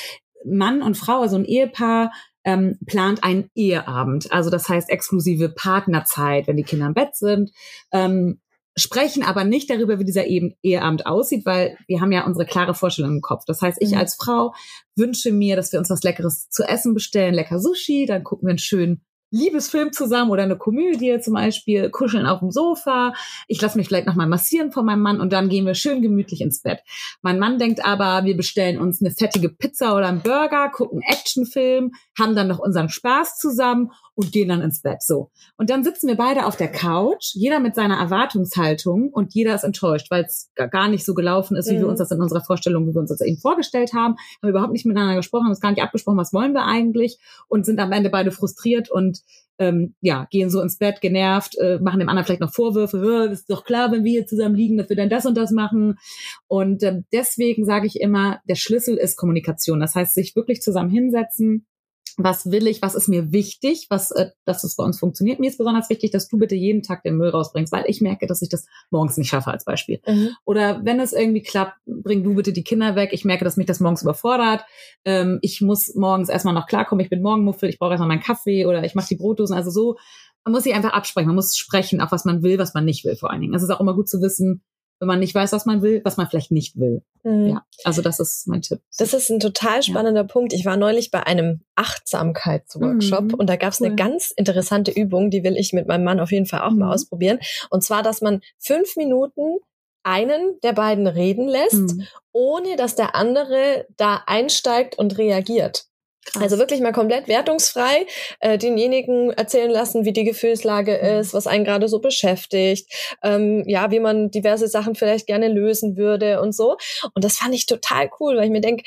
Mann 0.44 0.82
und 0.82 0.98
Frau, 0.98 1.22
also 1.22 1.36
ein 1.38 1.46
Ehepaar 1.46 2.12
ähm, 2.44 2.80
plant 2.88 3.24
einen 3.24 3.52
Eheabend, 3.54 4.32
also 4.32 4.50
das 4.50 4.68
heißt 4.68 4.90
exklusive 4.90 5.50
Partnerzeit, 5.50 6.48
wenn 6.48 6.58
die 6.58 6.64
Kinder 6.64 6.88
im 6.88 6.96
Bett 6.96 7.16
sind. 7.16 7.52
Ähm, 7.92 8.42
sprechen 8.76 9.22
aber 9.22 9.44
nicht 9.44 9.70
darüber, 9.70 10.00
wie 10.00 10.06
dieser 10.06 10.26
Eheabend 10.26 11.06
aussieht, 11.06 11.46
weil 11.46 11.78
wir 11.88 12.02
haben 12.02 12.12
ja 12.12 12.26
unsere 12.26 12.48
klare 12.48 12.74
Vorstellung 12.74 13.12
im 13.12 13.22
Kopf. 13.22 13.44
Das 13.46 13.62
heißt, 13.62 13.78
ich 13.82 13.92
mhm. 13.92 13.98
als 13.98 14.16
Frau 14.16 14.56
wünsche 14.96 15.32
mir, 15.32 15.56
dass 15.56 15.72
wir 15.72 15.78
uns 15.78 15.92
was 15.92 16.02
Leckeres 16.02 16.50
zu 16.50 16.64
essen 16.64 16.96
bestellen, 16.96 17.36
lecker 17.36 17.60
Sushi, 17.60 18.08
dann 18.08 18.24
gucken 18.24 18.48
wir 18.48 18.52
einen 18.52 18.58
schönen 18.58 19.06
Liebesfilm 19.32 19.94
zusammen 19.94 20.30
oder 20.30 20.44
eine 20.44 20.58
Komödie 20.58 21.20
zum 21.22 21.34
Beispiel, 21.34 21.90
kuscheln 21.90 22.26
auf 22.26 22.40
dem 22.40 22.52
Sofa. 22.52 23.14
Ich 23.48 23.62
lasse 23.62 23.78
mich 23.78 23.88
vielleicht 23.88 24.08
nochmal 24.08 24.28
massieren 24.28 24.72
von 24.72 24.86
meinem 24.86 25.02
Mann 25.02 25.22
und 25.22 25.34
dann 25.34 25.50
gehen 25.50 25.66
wir 25.66 25.74
schön 25.74 26.02
gemütlich 26.02 26.42
ins 26.42 26.62
Bett. 26.62 26.80
Mein 27.22 27.40
Mann 27.40 27.58
denkt 27.58 27.84
aber, 27.84 28.26
wir 28.26 28.38
bestellen 28.38 28.80
uns 28.80 29.02
eine 29.02 29.12
fettige 29.12 29.50
Pizza 29.50 29.96
oder 29.96 30.08
einen 30.08 30.22
Burger, 30.22 30.70
gucken 30.70 31.02
Actionfilm, 31.02 31.92
haben 32.20 32.36
dann 32.36 32.48
noch 32.48 32.60
unseren 32.60 32.90
Spaß 32.90 33.38
zusammen 33.38 33.92
und 34.14 34.32
gehen 34.32 34.50
dann 34.50 34.62
ins 34.62 34.82
Bett. 34.82 35.02
So. 35.02 35.32
Und 35.58 35.70
dann 35.70 35.84
sitzen 35.84 36.08
wir 36.08 36.16
beide 36.16 36.46
auf 36.46 36.56
der 36.56 36.72
Couch, 36.72 37.34
jeder 37.34 37.60
mit 37.60 37.76
seiner 37.76 37.98
Erwartungshaltung 37.98 39.10
und 39.10 39.34
jeder 39.34 39.56
ist 39.56 39.64
enttäuscht, 39.64 40.12
weil 40.12 40.26
es 40.26 40.52
gar 40.70 40.90
nicht 40.90 41.06
so 41.06 41.14
gelaufen 41.14 41.56
ist, 41.56 41.70
wie 41.70 41.76
mhm. 41.76 41.82
wir 41.82 41.88
uns 41.88 42.00
das 42.00 42.12
in 42.12 42.22
unserer 42.22 42.44
Vorstellung, 42.44 42.88
wie 42.88 42.94
wir 42.94 43.00
uns 43.00 43.10
das 43.10 43.22
eben 43.22 43.38
vorgestellt 43.38 43.94
haben. 43.94 44.16
Haben 44.42 44.50
überhaupt 44.50 44.74
nicht 44.74 44.86
miteinander 44.86 45.16
gesprochen, 45.16 45.46
haben 45.46 45.52
uns 45.52 45.62
gar 45.62 45.72
nicht 45.72 45.82
abgesprochen, 45.82 46.18
was 46.18 46.34
wollen 46.34 46.54
wir 46.54 46.66
eigentlich 46.66 47.20
und 47.48 47.66
sind 47.66 47.80
am 47.80 47.92
Ende 47.92 48.10
beide 48.10 48.32
frustriert 48.32 48.92
und 48.92 49.21
ähm, 49.62 49.94
ja, 50.02 50.28
gehen 50.32 50.50
so 50.50 50.60
ins 50.60 50.78
Bett 50.78 51.02
genervt, 51.02 51.56
äh, 51.60 51.78
machen 51.80 52.00
dem 52.00 52.10
anderen 52.10 52.26
vielleicht 52.26 52.42
noch 52.42 52.54
Vorwürfe, 52.54 53.30
ist 53.32 53.50
doch 53.50 53.64
klar, 53.64 53.92
wenn 53.92 54.04
wir 54.04 54.12
hier 54.12 54.26
zusammen 54.26 54.56
liegen, 54.56 54.78
dass 54.78 54.90
wir 54.90 54.96
dann 54.96 55.10
das 55.10 55.26
und 55.26 55.38
das 55.38 55.52
machen. 55.52 56.00
Und 56.48 56.82
ähm, 56.84 57.06
deswegen 57.14 57.64
sage 57.64 57.86
ich 57.86 58.02
immer, 58.02 58.40
der 58.50 58.56
Schlüssel 58.56 58.98
ist 58.98 59.18
Kommunikation. 59.18 59.80
Das 59.80 59.94
heißt, 59.94 60.16
sich 60.16 60.36
wirklich 60.36 60.62
zusammen 60.62 60.90
hinsetzen, 60.90 61.68
was 62.18 62.52
will 62.52 62.68
ich, 62.68 62.82
was 62.82 62.96
ist 62.96 63.08
mir 63.08 63.32
wichtig, 63.32 63.88
was, 63.90 64.12
äh, 64.12 64.32
dass 64.46 64.64
es 64.64 64.76
bei 64.76 64.84
uns 64.84 65.00
funktioniert. 65.00 65.40
Mir 65.40 65.50
ist 65.50 65.58
besonders 65.58 65.90
wichtig, 65.90 66.12
dass 66.12 66.28
du 66.28 66.38
bitte 66.38 66.56
jeden 66.56 66.84
Tag 66.84 67.04
den 67.04 67.18
Müll 67.18 67.30
rausbringst, 67.30 67.72
weil 67.72 67.86
ich 67.88 68.02
merke, 68.02 68.28
dass 68.28 68.42
ich 68.42 68.50
das 68.50 68.66
morgens 68.90 69.18
nicht 69.18 69.30
schaffe 69.30 69.52
als 69.52 69.66
Beispiel. 69.66 70.02
Mhm. 70.08 70.30
Oder 70.46 70.82
wenn 70.84 71.00
es 71.00 71.14
irgendwie 71.14 71.42
klappt, 71.42 71.78
bring 71.86 72.24
du 72.24 72.36
bitte 72.36 72.54
die 72.54 72.64
Kinder 72.64 72.96
weg. 72.96 73.10
Ich 73.14 73.26
merke, 73.26 73.44
dass 73.44 73.58
mich 73.58 73.68
das 73.68 73.80
morgens 73.80 74.02
überfordert. 74.02 74.64
Ähm, 75.06 75.40
ich 75.42 75.62
muss 75.62 75.94
morgens 75.96 76.30
erstmal 76.30 76.54
noch 76.54 76.68
klarkommen. 76.68 77.04
Ich 77.04 77.10
bin 77.10 77.22
Morgenmuffel, 77.22 77.70
ich 77.70 77.80
brauche 77.80 77.92
erstmal 77.92 78.10
meinen 78.10 78.22
Kaffee 78.22 78.66
oder 78.66 78.84
ich 78.84 78.96
mache 78.96 79.08
die 79.08 79.16
Brotdosen. 79.16 79.56
Also 79.56 79.72
so, 79.72 79.98
man 80.44 80.54
muss 80.54 80.64
sich 80.64 80.74
einfach 80.74 80.94
absprechen. 80.94 81.28
Man 81.28 81.36
muss 81.36 81.56
sprechen, 81.56 82.02
auch 82.02 82.12
was 82.12 82.26
man 82.26 82.44
will, 82.44 82.58
was 82.58 82.74
man 82.74 82.86
nicht 82.86 83.06
will 83.06 83.16
vor 83.16 83.32
allen 83.32 83.42
Dingen. 83.42 83.54
Es 83.54 83.64
ist 83.64 83.70
auch 83.70 83.80
immer 83.80 83.94
gut 83.94 84.10
zu 84.10 84.22
wissen, 84.22 84.64
wenn 85.02 85.08
man 85.08 85.20
nicht 85.20 85.34
weiß, 85.36 85.52
was 85.52 85.66
man 85.66 85.82
will, 85.82 86.00
was 86.06 86.16
man 86.16 86.30
vielleicht 86.30 86.52
nicht 86.52 86.80
will. 86.80 87.02
Mhm. 87.24 87.48
Ja, 87.50 87.66
also 87.84 88.02
das 88.04 88.20
ist 88.20 88.48
mein 88.48 88.62
Tipp. 88.62 88.80
Das 89.00 89.14
ist 89.14 89.30
ein 89.32 89.40
total 89.40 89.82
spannender 89.84 90.24
Punkt. 90.24 90.54
Ich 90.54 90.64
war 90.64 90.78
neulich 90.78 91.10
bei 91.12 91.26
einem 91.26 91.62
Achtsamkeitsworkshop 91.76 93.24
Mhm. 93.24 93.34
und 93.34 93.50
da 93.50 93.56
gab 93.56 93.74
es 93.74 93.82
eine 93.82 93.90
Cool. 93.92 93.96
ganz 93.96 94.32
interessante 94.32 94.92
Übung, 94.92 95.30
die 95.32 95.44
will 95.44 95.58
ich 95.58 95.74
mit 95.74 95.88
meinem 95.88 96.04
Mann 96.04 96.20
auf 96.20 96.32
jeden 96.32 96.46
Fall 96.46 96.62
auch 96.62 96.72
mal 96.72 96.86
Mhm. 96.86 96.92
ausprobieren. 96.92 97.40
Und 97.70 97.84
zwar, 97.84 98.04
dass 98.04 98.22
man 98.22 98.42
fünf 98.60 98.96
Minuten 98.96 99.58
einen 100.04 100.60
der 100.64 100.74
beiden 100.74 101.08
reden 101.08 101.48
lässt, 101.48 101.74
Mhm. 101.98 102.08
ohne 102.32 102.76
dass 102.76 102.96
der 102.96 103.16
andere 103.16 103.86
da 103.98 104.24
einsteigt 104.26 104.98
und 104.98 105.18
reagiert. 105.18 105.86
Krass. 106.26 106.44
Also 106.44 106.58
wirklich 106.60 106.82
mal 106.82 106.92
komplett 106.92 107.28
wertungsfrei 107.28 108.06
äh, 108.40 108.58
denjenigen 108.58 109.32
erzählen 109.32 109.72
lassen, 109.72 110.06
wie 110.06 110.14
die 110.14 110.24
Gefühlslage 110.24 111.00
Mhm. 111.02 111.20
ist, 111.20 111.34
was 111.34 111.48
einen 111.48 111.66
gerade 111.66 111.88
so 111.88 112.00
beschäftigt, 112.00 112.88
ähm, 113.24 113.64
ja, 113.68 113.90
wie 113.92 114.00
man 114.00 114.30
diverse 114.32 114.68
Sachen 114.68 114.96
vielleicht 114.96 115.26
gerne 115.28 115.48
lösen 115.48 115.98
würde 115.98 116.40
und 116.42 116.54
so. 116.54 116.78
Und 117.16 117.24
das 117.24 117.38
fand 117.38 117.56
ich 117.56 117.66
total 117.66 118.10
cool, 118.20 118.38
weil 118.38 118.46
ich 118.46 118.52
mir 118.52 118.62
denke, 118.62 118.84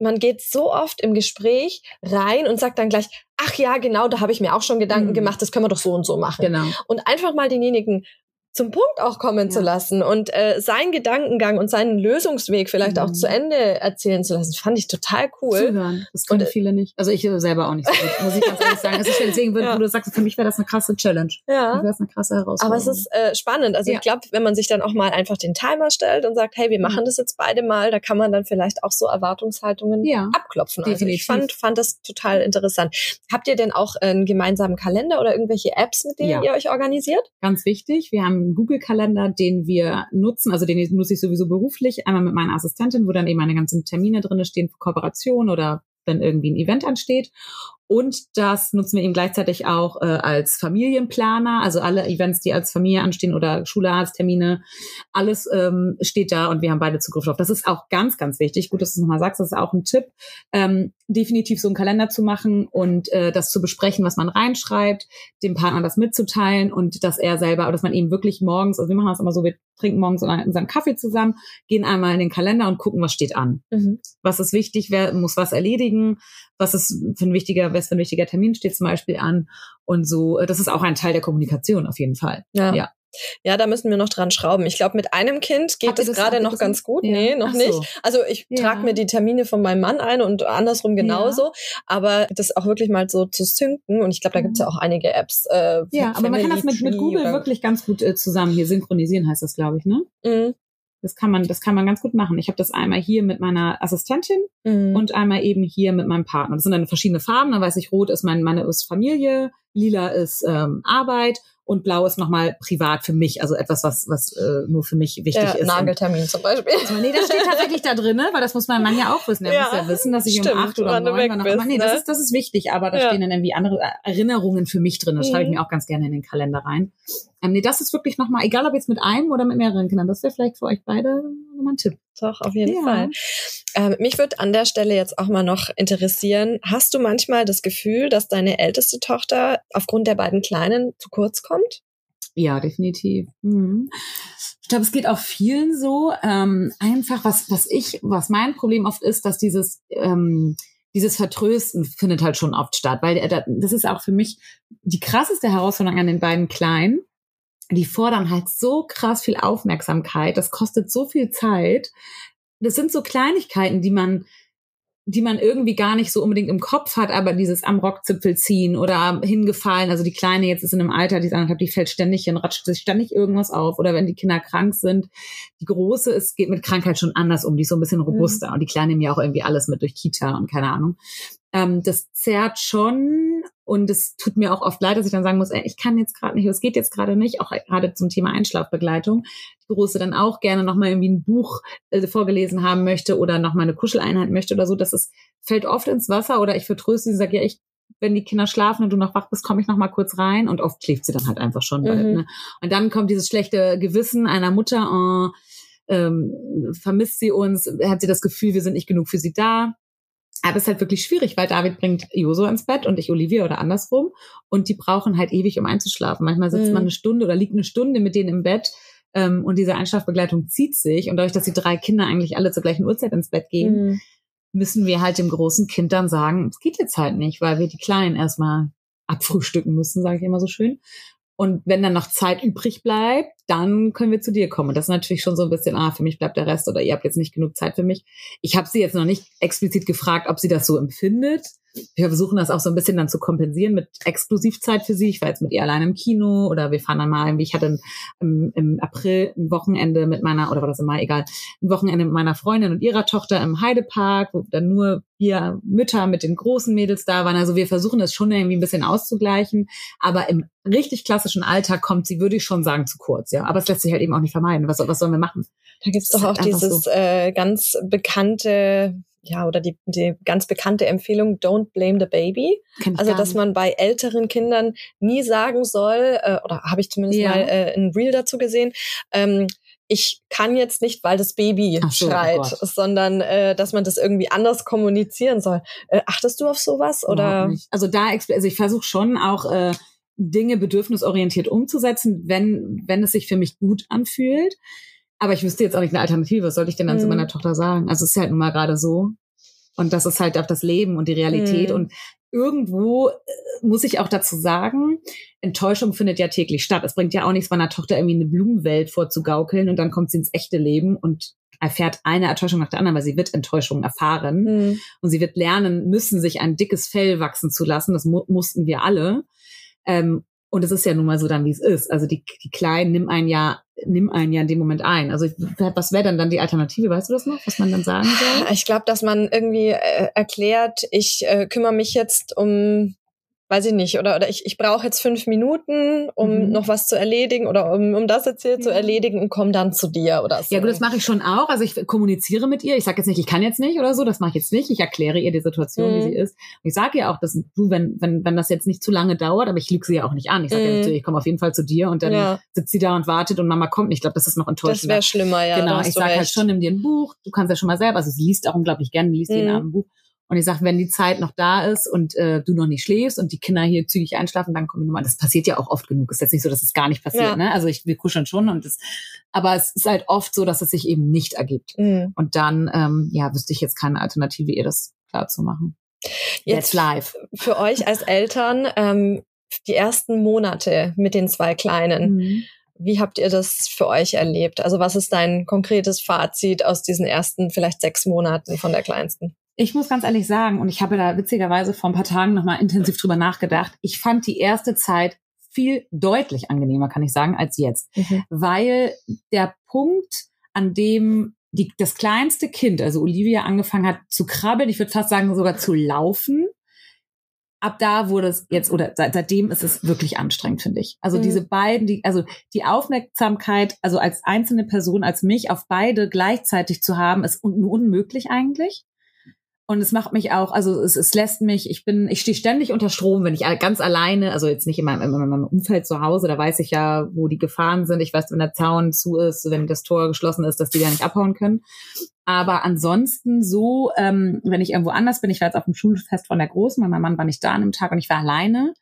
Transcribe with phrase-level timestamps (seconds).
[0.00, 4.18] man geht so oft im Gespräch rein und sagt dann gleich, ach ja, genau, da
[4.18, 5.14] habe ich mir auch schon Gedanken Mhm.
[5.14, 6.44] gemacht, das können wir doch so und so machen.
[6.44, 6.66] genau.
[6.88, 8.04] Und einfach mal denjenigen
[8.52, 9.64] zum Punkt auch kommen zu Ja.
[9.64, 13.14] lassen und äh, seinen Gedankengang und seinen Lösungsweg vielleicht auch Mhm.
[13.14, 15.58] zu Ende erzählen zu lassen, fand ich total cool.
[15.58, 16.06] Zuhören.
[16.12, 16.92] Das können Und, äh, viele nicht.
[16.98, 19.00] Also ich selber auch nicht so gut, muss ich ganz ehrlich sagen.
[19.00, 19.76] Ist deswegen, wenn Ja.
[19.78, 21.32] du sagst, für mich wäre das eine krasse Challenge.
[21.48, 21.74] Ja.
[21.76, 22.66] wäre das eine krasse Herausforderung.
[22.72, 23.74] Aber es ist äh, spannend.
[23.76, 23.96] Also Ja.
[23.98, 26.68] ich glaube, wenn man sich dann auch mal einfach den Timer stellt und sagt, hey,
[26.70, 27.04] wir machen Ja.
[27.04, 30.28] das jetzt beide mal, da kann man dann vielleicht auch so Erwartungshaltungen Ja.
[30.34, 30.84] abklopfen.
[30.84, 31.20] Also Definitiv.
[31.22, 32.94] ich fand, fand das total interessant.
[33.32, 37.22] Habt ihr denn auch einen gemeinsamen Kalender oder irgendwelche Apps, mit denen ihr euch organisiert?
[37.40, 38.12] ganz wichtig.
[38.12, 42.54] Wir haben Google-Kalender, den wir nutzen, also den nutze ich sowieso beruflich, einmal mit meiner
[42.54, 46.56] Assistentin, wo dann eben meine ganzen Termine drinne stehen für Kooperation oder wenn irgendwie ein
[46.56, 47.30] Event ansteht.
[47.92, 52.72] Und das nutzen wir eben gleichzeitig auch äh, als Familienplaner, also alle Events, die als
[52.72, 54.62] Familie anstehen oder Schularzttermine,
[55.12, 57.36] alles ähm, steht da und wir haben beide Zugriff drauf.
[57.36, 58.70] Das ist auch ganz, ganz wichtig.
[58.70, 60.06] Gut, dass du es nochmal sagst, das ist auch ein Tipp,
[60.54, 65.06] ähm, definitiv so einen Kalender zu machen und äh, das zu besprechen, was man reinschreibt,
[65.42, 68.96] dem Partner das mitzuteilen und dass er selber, dass man eben wirklich morgens, also wir
[68.96, 71.34] machen das immer so, wir trinken morgens unseren Kaffee zusammen,
[71.68, 73.62] gehen einmal in den Kalender und gucken, was steht an
[74.22, 76.18] was ist wichtig, wer muss was erledigen,
[76.62, 79.48] was ist für ein wichtiger, was für ein wichtiger Termin steht zum Beispiel an
[79.84, 80.38] und so.
[80.38, 82.44] äh, Das ist auch ein Teil der Kommunikation auf jeden Fall.
[82.52, 82.74] Ja.
[82.74, 82.90] Ja.
[83.44, 84.64] Ja, da müssen wir noch dran schrauben.
[84.64, 87.04] Ich glaube, mit einem Kind geht es gerade noch ganz gut.
[87.04, 87.12] Ja.
[87.12, 87.58] Nee, noch so.
[87.58, 88.00] nicht.
[88.02, 88.62] Also ich Ja.
[88.62, 91.52] trage mir die Termine von meinem Mann ein und andersrum genauso.
[91.86, 94.00] Aber das auch wirklich mal so zu synken.
[94.00, 95.44] Und ich glaube, da gibt's ja auch einige Apps.
[95.50, 98.66] Äh, Ja, aber man kann das mit, mit Google wirklich ganz gut äh, zusammen hier
[98.66, 100.00] synchronisieren, heißt das, glaube ich, ne?
[100.24, 100.54] Mhm.
[101.02, 102.38] Das kann man, das kann man ganz gut machen.
[102.38, 104.94] Ich habe das einmal hier mit meiner Assistentin Mhm.
[104.94, 106.54] und einmal eben hier mit meinem Partner.
[106.56, 107.50] Das sind dann verschiedene Farben.
[107.52, 111.40] Dann weiß ich, rot ist mein, meine ist Familie, lila ist ähm, Arbeit
[111.72, 113.42] und blau ist nochmal privat für mich.
[113.42, 115.66] Also etwas, was, was äh, nur für mich wichtig der ist.
[115.66, 116.72] Nageltermin zum Beispiel.
[116.80, 118.28] Also, nee, das steht tatsächlich da drin, ne?
[118.32, 119.44] weil das muss mein Mann ja auch wissen.
[119.46, 121.54] Er Ja, muss ja wissen, dass ich stimmt, um acht oder um neun auch bist,
[121.54, 121.64] immer.
[121.64, 121.98] Nee, das ne?
[121.98, 123.06] ist, das ist wichtig, aber da Ja.
[123.08, 125.16] stehen dann irgendwie andere Erinnerungen für mich drin.
[125.16, 125.54] Das schreibe ich Mhm.
[125.56, 126.92] mir auch ganz gerne in den Kalender rein.
[127.42, 130.06] Ähm, nee, das ist wirklich nochmal, egal ob jetzt mit einem oder mit mehreren Kindern,
[130.06, 131.22] das wäre vielleicht für euch beide
[131.62, 131.98] nochmal ein Tipp.
[132.20, 132.82] Doch, auf jeden Ja.
[132.82, 133.10] Fall.
[133.74, 137.62] Ähm, mich würde an der Stelle jetzt auch mal noch interessieren, hast du manchmal das
[137.62, 141.82] Gefühl, dass deine älteste Tochter aufgrund der beiden Kleinen zu kurz kommt?
[142.34, 143.28] Ja, definitiv.
[143.42, 143.90] Mhm.
[144.62, 146.12] Ich glaube, es geht auch vielen so.
[146.22, 150.56] Ähm, einfach, was, was ich, was mein Problem oft ist, dass dieses, ähm,
[150.94, 154.38] dieses Vertrösten findet halt schon oft statt, weil äh, das ist auch für mich
[154.82, 157.00] die krasseste Herausforderung an den beiden Kleinen.
[157.72, 160.36] Die fordern halt so krass viel Aufmerksamkeit.
[160.36, 161.90] Das kostet so viel Zeit.
[162.60, 164.24] Das sind so Kleinigkeiten, die man,
[165.04, 168.76] die man irgendwie gar nicht so unbedingt im Kopf hat, aber dieses am Rockzipfel ziehen
[168.76, 171.88] oder hingefallen, also die Kleine jetzt ist in einem Alter, die ist anderthalb, die fällt
[171.88, 175.08] ständig hin, ratscht sich ständig irgendwas auf oder wenn die Kinder krank sind.
[175.60, 178.52] Die Große ist, geht mit Krankheit schon anders um, die ist so ein bisschen robuster
[178.52, 180.96] und die Kleine nimmt ja auch irgendwie alles mit durch Kita und keine Ahnung.
[181.52, 183.41] Ähm, das zerrt schon
[183.72, 185.96] und es tut mir auch oft leid, dass ich dann sagen muss, ey, ich kann
[185.96, 189.22] jetzt gerade nicht, es geht jetzt gerade nicht, auch gerade zum Thema Einschlafbegleitung.
[189.62, 193.62] Die Große dann auch gerne nochmal irgendwie ein Buch äh, vorgelesen haben möchte oder nochmal
[193.62, 194.74] eine Kuscheleinheit möchte oder so.
[194.74, 197.60] Das ist, fällt oft ins Wasser oder ich vertröste sie und sage, ja, ich,
[197.98, 200.50] wenn die Kinder schlafen und du noch wach bist, komme ich noch mal kurz rein
[200.50, 201.80] und oft schläft sie dann halt einfach schon.
[201.80, 201.86] Mhm.
[201.86, 202.26] ne?
[202.60, 205.34] Und dann kommt dieses schlechte Gewissen einer Mutter, oh,
[205.88, 206.30] ähm,
[206.78, 209.76] vermisst sie uns, hat sie das Gefühl, wir sind nicht genug für sie da.
[210.44, 213.44] Aber es ist halt wirklich schwierig, weil David bringt Joso ins Bett und ich Olivia
[213.44, 214.10] oder andersrum.
[214.48, 216.24] Und die brauchen halt ewig, um einzuschlafen.
[216.24, 216.72] Manchmal sitzt Mhm.
[216.74, 218.70] man eine Stunde oder liegt eine Stunde mit denen im Bett.
[219.14, 221.10] Ähm, und diese Einschlafbegleitung zieht sich.
[221.10, 224.00] Und dadurch, dass die drei Kinder eigentlich alle zur gleichen Uhrzeit ins Bett gehen, Mhm.
[224.52, 227.68] müssen wir halt dem großen Kind dann sagen, es geht jetzt halt nicht, weil wir
[227.68, 228.70] die Kleinen erstmal
[229.06, 230.80] abfrühstücken müssen, sage ich immer so schön.
[231.36, 234.70] Und wenn dann noch Zeit übrig bleibt, dann können wir zu dir kommen.
[234.70, 236.82] Und das ist natürlich schon so ein bisschen, ah, für mich bleibt der Rest oder
[236.82, 238.04] ihr habt jetzt nicht genug Zeit für mich.
[238.42, 241.46] Ich habe sie jetzt noch nicht explizit gefragt, ob sie das so empfindet.
[241.94, 245.08] Wir versuchen das auch so ein bisschen dann zu kompensieren mit Exklusivzeit für sie.
[245.08, 247.54] Ich war jetzt mit ihr allein im Kino oder wir fahren dann mal irgendwie, ich
[247.54, 247.78] hatte
[248.20, 251.24] im, im April ein Wochenende mit meiner, oder war das immer egal,
[251.62, 256.06] ein Wochenende mit meiner Freundin und ihrer Tochter im Heidepark, wo dann nur wir Mütter
[256.06, 257.36] mit den großen Mädels da waren.
[257.36, 259.68] Also wir versuchen das schon irgendwie ein bisschen auszugleichen.
[260.00, 263.44] Aber im richtig klassischen Alltag kommt sie, würde ich schon sagen, zu kurz, ja.
[263.44, 264.66] Aber es lässt sich halt eben auch nicht vermeiden.
[264.68, 265.46] Was, was sollen wir machen?
[265.84, 266.90] Da gibt's doch auch dieses so.
[266.90, 272.60] äh, ganz bekannte ja, oder die, die ganz bekannte Empfehlung, don't blame the baby.
[272.96, 277.30] Also, dass man bei älteren Kindern nie sagen soll, äh, oder habe ich zumindest ja.
[277.30, 278.72] mal äh, ein Reel dazu gesehen,
[279.12, 279.46] ähm,
[279.88, 283.84] ich kann jetzt nicht, weil das Baby so, oh schreit, oh sondern äh, dass man
[283.84, 285.62] das irgendwie anders kommunizieren soll.
[285.88, 287.52] Äh, achtest du auf sowas oder?
[287.70, 289.72] Also da, also ich versuche schon auch äh,
[290.16, 294.54] Dinge bedürfnisorientiert umzusetzen, wenn wenn es sich für mich gut anfühlt.
[295.22, 296.48] Aber ich wüsste jetzt auch nicht eine Alternative.
[296.48, 297.02] Was sollte ich denn dann hm.
[297.02, 297.88] zu meiner Tochter sagen?
[297.88, 299.10] Also es ist halt nun mal gerade so.
[299.76, 301.68] Und das ist halt auch das Leben und die Realität.
[301.68, 301.76] Hm.
[301.76, 301.92] Und
[302.32, 303.12] irgendwo äh,
[303.62, 304.98] muss ich auch dazu sagen,
[305.40, 306.82] Enttäuschung findet ja täglich statt.
[306.84, 310.18] Es bringt ja auch nichts, meiner Tochter irgendwie eine Blumenwelt vorzugaukeln und dann kommt sie
[310.18, 314.42] ins echte Leben und erfährt eine Enttäuschung nach der anderen, weil sie wird Enttäuschung erfahren
[314.42, 314.80] mhm.
[315.02, 317.92] und sie wird lernen müssen, sich ein dickes Fell wachsen zu lassen.
[317.92, 319.22] Das mu mussten wir alle.
[319.86, 321.92] Ähm, und es ist ja nun mal so dann, wie es ist.
[321.92, 325.10] Also die, die Kleinen nimm ein Jahr, nimm ein Jahr in dem Moment ein.
[325.10, 325.26] Also
[325.74, 326.90] was wäre dann dann die Alternative?
[326.90, 328.46] Weißt du das noch, was man dann sagen soll?
[328.52, 332.94] Ich glaube, dass man irgendwie äh, erklärt, ich äh, kümmere mich jetzt um
[333.52, 336.52] weiß ich nicht, oder, oder ich, ich brauche jetzt fünf Minuten, um mhm.
[336.52, 338.58] noch was zu erledigen oder um, um das jetzt hier ja.
[338.60, 340.54] zu erledigen und komme dann zu dir oder so.
[340.54, 341.50] Ja gut, das mache ich schon auch.
[341.50, 342.78] Also ich kommuniziere mit ihr.
[342.78, 344.70] Ich sage jetzt nicht, ich kann jetzt nicht oder so, das mache ich jetzt nicht.
[344.70, 345.96] Ich erkläre ihr die Situation, mhm.
[345.96, 346.34] wie sie ist.
[346.34, 349.16] Und ich sage ihr auch, dass du, wenn, wenn, wenn das jetzt nicht zu lange
[349.16, 350.46] dauert, aber ich lüge sie ja auch nicht an.
[350.46, 350.82] Ich sage mhm.
[350.84, 352.40] ja ich komme auf jeden Fall zu dir und dann ja.
[352.54, 353.98] sitzt sie da und wartet und Mama kommt nicht.
[353.98, 354.84] Ich glaube, das ist noch enttäuschend.
[354.84, 355.60] Das wäre schlimmer, ja.
[355.60, 357.98] Genau, ich sage halt schon, nimm dir ein Buch, du kannst ja schon mal selber,
[357.98, 359.36] also sie liest auch unglaublich gerne, liest mhm.
[359.36, 359.86] jeden Abend ein Buch.
[360.32, 363.18] Und ich sage, wenn die Zeit noch da ist und äh, du noch nicht schläfst
[363.18, 365.02] und die Kinder hier zügig einschlafen, dann kommen die nochmal.
[365.02, 366.10] Das passiert ja auch oft genug.
[366.10, 367.22] Ist jetzt nicht so, dass es gar nicht passiert.
[367.22, 367.36] Ja.
[367.36, 367.52] Ne?
[367.52, 368.78] Also ich, wir kuscheln schon und das,
[369.30, 371.74] aber es ist halt oft so, dass es sich eben nicht ergibt.
[371.76, 372.14] Mhm.
[372.16, 375.76] Und dann, ähm, ja, wüsste ich jetzt keine Alternative, ihr das klar zu machen.
[376.44, 377.14] Jetzt live.
[377.34, 379.24] Für euch als Eltern ähm,
[379.66, 382.14] die ersten Monate mit den zwei Kleinen.
[382.14, 382.42] Mhm.
[382.78, 384.60] Wie habt ihr das für euch erlebt?
[384.60, 389.36] Also was ist dein konkretes Fazit aus diesen ersten vielleicht sechs Monaten von der Kleinsten?
[389.56, 392.60] Ich muss ganz ehrlich sagen, und ich habe da witzigerweise vor ein paar Tagen nochmal
[392.60, 395.18] intensiv drüber nachgedacht, ich fand die erste Zeit
[395.50, 397.94] viel deutlich angenehmer, kann ich sagen, als jetzt.
[397.96, 398.24] Mhm.
[398.30, 398.94] Weil
[399.32, 404.78] der Punkt, an dem die, das kleinste Kind, also Olivia, angefangen hat zu krabbeln, ich
[404.78, 406.46] würde fast sagen sogar zu laufen,
[407.60, 410.96] ab da wurde es jetzt oder seit, seitdem ist es wirklich anstrengend, finde ich.
[411.00, 411.22] Also mhm.
[411.22, 416.82] diese beiden, die, also die Aufmerksamkeit, also als einzelne Person, als mich auf beide gleichzeitig
[416.82, 418.84] zu haben, ist un unmöglich eigentlich.
[419.72, 422.72] Und es macht mich auch, also es, es lässt mich, ich bin, ich stehe ständig
[422.72, 426.02] unter Strom, wenn ich ganz alleine, also jetzt nicht in meinem, in meinem Umfeld zu
[426.02, 428.00] Hause, da weiß ich ja, wo die Gefahren sind.
[428.00, 430.90] Ich weiß, wenn der Zaun zu ist, wenn das Tor geschlossen ist, dass die da
[430.90, 431.62] nicht abhauen können.
[432.26, 436.26] Aber ansonsten so, ähm, wenn ich irgendwo anders bin, ich war jetzt auf dem Schulfest
[436.26, 438.18] von der Großen, weil mein Mann war nicht da an dem Tag und ich war
[438.18, 438.74] alleine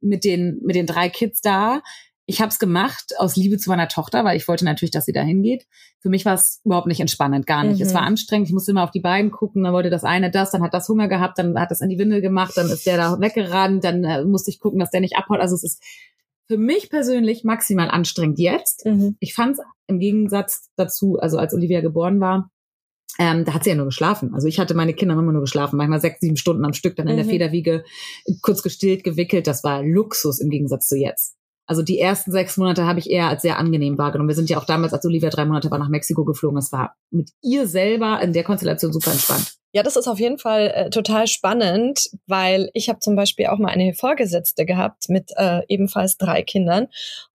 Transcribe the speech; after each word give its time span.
mit 0.00 0.24
den, 0.24 0.60
mit 0.64 0.74
den 0.74 0.86
drei 0.86 1.10
Kids 1.10 1.42
da 1.42 1.80
ich 2.26 2.40
habe 2.40 2.48
es 2.48 2.58
gemacht 2.58 3.12
aus 3.18 3.36
Liebe 3.36 3.58
zu 3.58 3.68
meiner 3.68 3.88
Tochter, 3.88 4.24
weil 4.24 4.36
ich 4.36 4.48
wollte 4.48 4.64
natürlich, 4.64 4.90
dass 4.90 5.04
sie 5.04 5.12
da 5.12 5.22
hingeht. 5.22 5.66
Für 6.00 6.08
mich 6.08 6.24
war 6.24 6.34
es 6.34 6.60
überhaupt 6.64 6.86
nicht 6.86 7.00
entspannend, 7.00 7.46
gar 7.46 7.64
nicht. 7.64 7.80
Mhm. 7.80 7.86
Es 7.86 7.94
war 7.94 8.02
anstrengend, 8.02 8.48
ich 8.48 8.54
musste 8.54 8.70
immer 8.70 8.84
auf 8.84 8.90
die 8.90 9.00
beiden 9.00 9.30
gucken, 9.30 9.64
dann 9.64 9.74
wollte 9.74 9.90
das 9.90 10.04
eine 10.04 10.30
das, 10.30 10.50
dann 10.50 10.62
hat 10.62 10.72
das 10.72 10.88
Hunger 10.88 11.08
gehabt, 11.08 11.38
dann 11.38 11.58
hat 11.58 11.70
das 11.70 11.82
in 11.82 11.90
die 11.90 11.98
Windel 11.98 12.22
gemacht, 12.22 12.52
dann 12.56 12.70
ist 12.70 12.86
der 12.86 12.96
da 12.96 13.20
weggerannt, 13.20 13.84
dann 13.84 14.04
äh, 14.04 14.24
musste 14.24 14.50
ich 14.50 14.58
gucken, 14.58 14.78
dass 14.78 14.90
der 14.90 15.00
nicht 15.00 15.16
abhaut. 15.16 15.40
Also 15.40 15.54
es 15.54 15.64
ist 15.64 15.82
für 16.46 16.56
mich 16.56 16.90
persönlich 16.90 17.44
maximal 17.44 17.90
anstrengend 17.90 18.38
jetzt. 18.38 18.86
Mhm. 18.86 19.16
Ich 19.20 19.34
fand 19.34 19.58
es 19.58 19.64
im 19.86 19.98
Gegensatz 19.98 20.70
dazu, 20.76 21.18
also 21.18 21.36
als 21.36 21.52
Olivia 21.52 21.82
geboren 21.82 22.20
war, 22.20 22.50
ähm, 23.18 23.44
da 23.44 23.54
hat 23.54 23.64
sie 23.64 23.70
ja 23.70 23.76
nur 23.76 23.86
geschlafen. 23.86 24.34
Also 24.34 24.48
ich 24.48 24.58
hatte 24.58 24.74
meine 24.74 24.94
Kinder 24.94 25.14
immer 25.14 25.30
nur 25.30 25.42
geschlafen, 25.42 25.76
manchmal 25.76 26.00
sechs, 26.00 26.20
sieben 26.20 26.36
Stunden 26.36 26.64
am 26.64 26.72
Stück, 26.72 26.96
dann 26.96 27.06
in 27.06 27.16
der 27.16 27.26
mhm. 27.26 27.30
Federwiege 27.30 27.84
kurz 28.40 28.62
gestillt, 28.62 29.04
gewickelt. 29.04 29.46
Das 29.46 29.62
war 29.62 29.82
Luxus 29.82 30.40
im 30.40 30.50
Gegensatz 30.50 30.88
zu 30.88 30.96
jetzt. 30.96 31.36
Also 31.66 31.82
die 31.82 31.98
ersten 31.98 32.30
sechs 32.30 32.56
Monate 32.56 32.86
habe 32.86 32.98
ich 32.98 33.08
eher 33.08 33.28
als 33.28 33.42
sehr 33.42 33.58
angenehm 33.58 33.96
wahrgenommen. 33.96 34.28
Wir 34.28 34.34
sind 34.34 34.50
ja 34.50 34.58
auch 34.58 34.66
damals, 34.66 34.92
als 34.92 35.04
Olivia 35.06 35.30
drei 35.30 35.44
Monate 35.46 35.70
war, 35.70 35.78
nach 35.78 35.88
Mexiko 35.88 36.24
geflogen. 36.24 36.58
Es 36.58 36.72
war 36.72 36.96
mit 37.10 37.30
ihr 37.42 37.66
selber 37.66 38.20
in 38.20 38.32
der 38.32 38.44
Konstellation 38.44 38.92
super 38.92 39.12
entspannt. 39.12 39.54
Ja, 39.72 39.82
das 39.82 39.96
ist 39.96 40.06
auf 40.06 40.20
jeden 40.20 40.38
Fall 40.38 40.72
äh, 40.74 40.90
total 40.90 41.26
spannend, 41.26 42.08
weil 42.26 42.70
ich 42.74 42.88
habe 42.88 43.00
zum 43.00 43.16
Beispiel 43.16 43.46
auch 43.46 43.58
mal 43.58 43.72
eine 43.72 43.92
Vorgesetzte 43.92 44.66
gehabt 44.66 45.08
mit 45.08 45.32
äh, 45.36 45.62
ebenfalls 45.66 46.16
drei 46.16 46.42
Kindern 46.42 46.86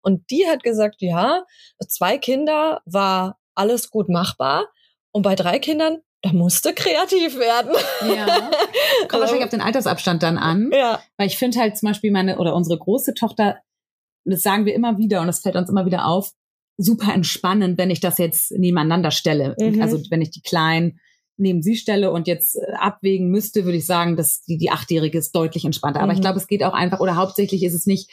und 0.01 0.29
die 0.31 0.47
hat 0.47 0.63
gesagt, 0.63 1.01
ja, 1.01 1.43
zwei 1.85 2.17
Kinder 2.17 2.81
war 2.85 3.37
alles 3.55 3.89
gut 3.89 4.07
machbar 4.07 4.67
und 5.11 5.23
bei 5.23 5.35
drei 5.35 5.59
Kindern 5.59 5.97
da 6.21 6.33
musste 6.33 6.73
kreativ 6.73 7.37
werden. 7.37 7.71
Ja. 8.01 8.25
Kommt 9.07 9.21
wahrscheinlich 9.21 9.45
auf 9.45 9.51
den 9.51 9.61
Altersabstand 9.61 10.21
dann 10.21 10.37
an. 10.37 10.69
Ja. 10.73 10.99
Weil 11.17 11.27
ich 11.27 11.37
finde 11.37 11.59
halt 11.59 11.77
zum 11.77 11.87
Beispiel 11.87 12.11
meine 12.11 12.39
oder 12.39 12.55
unsere 12.55 12.77
große 12.77 13.13
Tochter 13.13 13.57
das 14.25 14.41
sagen 14.41 14.65
wir 14.65 14.75
immer 14.75 14.97
wieder 14.97 15.21
und 15.21 15.27
das 15.27 15.39
fällt 15.39 15.55
uns 15.55 15.69
immer 15.69 15.86
wieder 15.86 16.05
auf, 16.05 16.32
super 16.77 17.13
entspannend, 17.13 17.77
wenn 17.77 17.89
ich 17.89 17.99
das 17.99 18.17
jetzt 18.17 18.51
nebeneinander 18.51 19.12
stelle. 19.12 19.55
Mhm. 19.60 19.82
Also 19.82 20.01
wenn 20.10 20.21
ich 20.21 20.32
die 20.32 20.41
Kleinen 20.41 20.99
neben 21.39 21.62
sie 21.62 21.75
stelle 21.75 22.12
und 22.12 22.27
jetzt 22.27 22.55
äh, 22.55 22.73
abwägen 22.77 23.29
müsste, 23.29 23.65
würde 23.65 23.77
ich 23.77 23.86
sagen, 23.86 24.15
dass 24.15 24.43
die, 24.43 24.58
die 24.58 24.71
Achtjährige 24.71 25.17
ist 25.17 25.34
deutlich 25.34 25.65
entspannter. 25.65 26.01
Aber 26.01 26.12
mhm. 26.12 26.17
ich 26.17 26.21
glaube, 26.21 26.38
es 26.38 26.47
geht 26.47 26.63
auch 26.63 26.73
einfach, 26.73 26.99
oder 26.99 27.15
hauptsächlich 27.15 27.63
ist 27.63 27.73
es 27.73 27.86
nicht, 27.86 28.12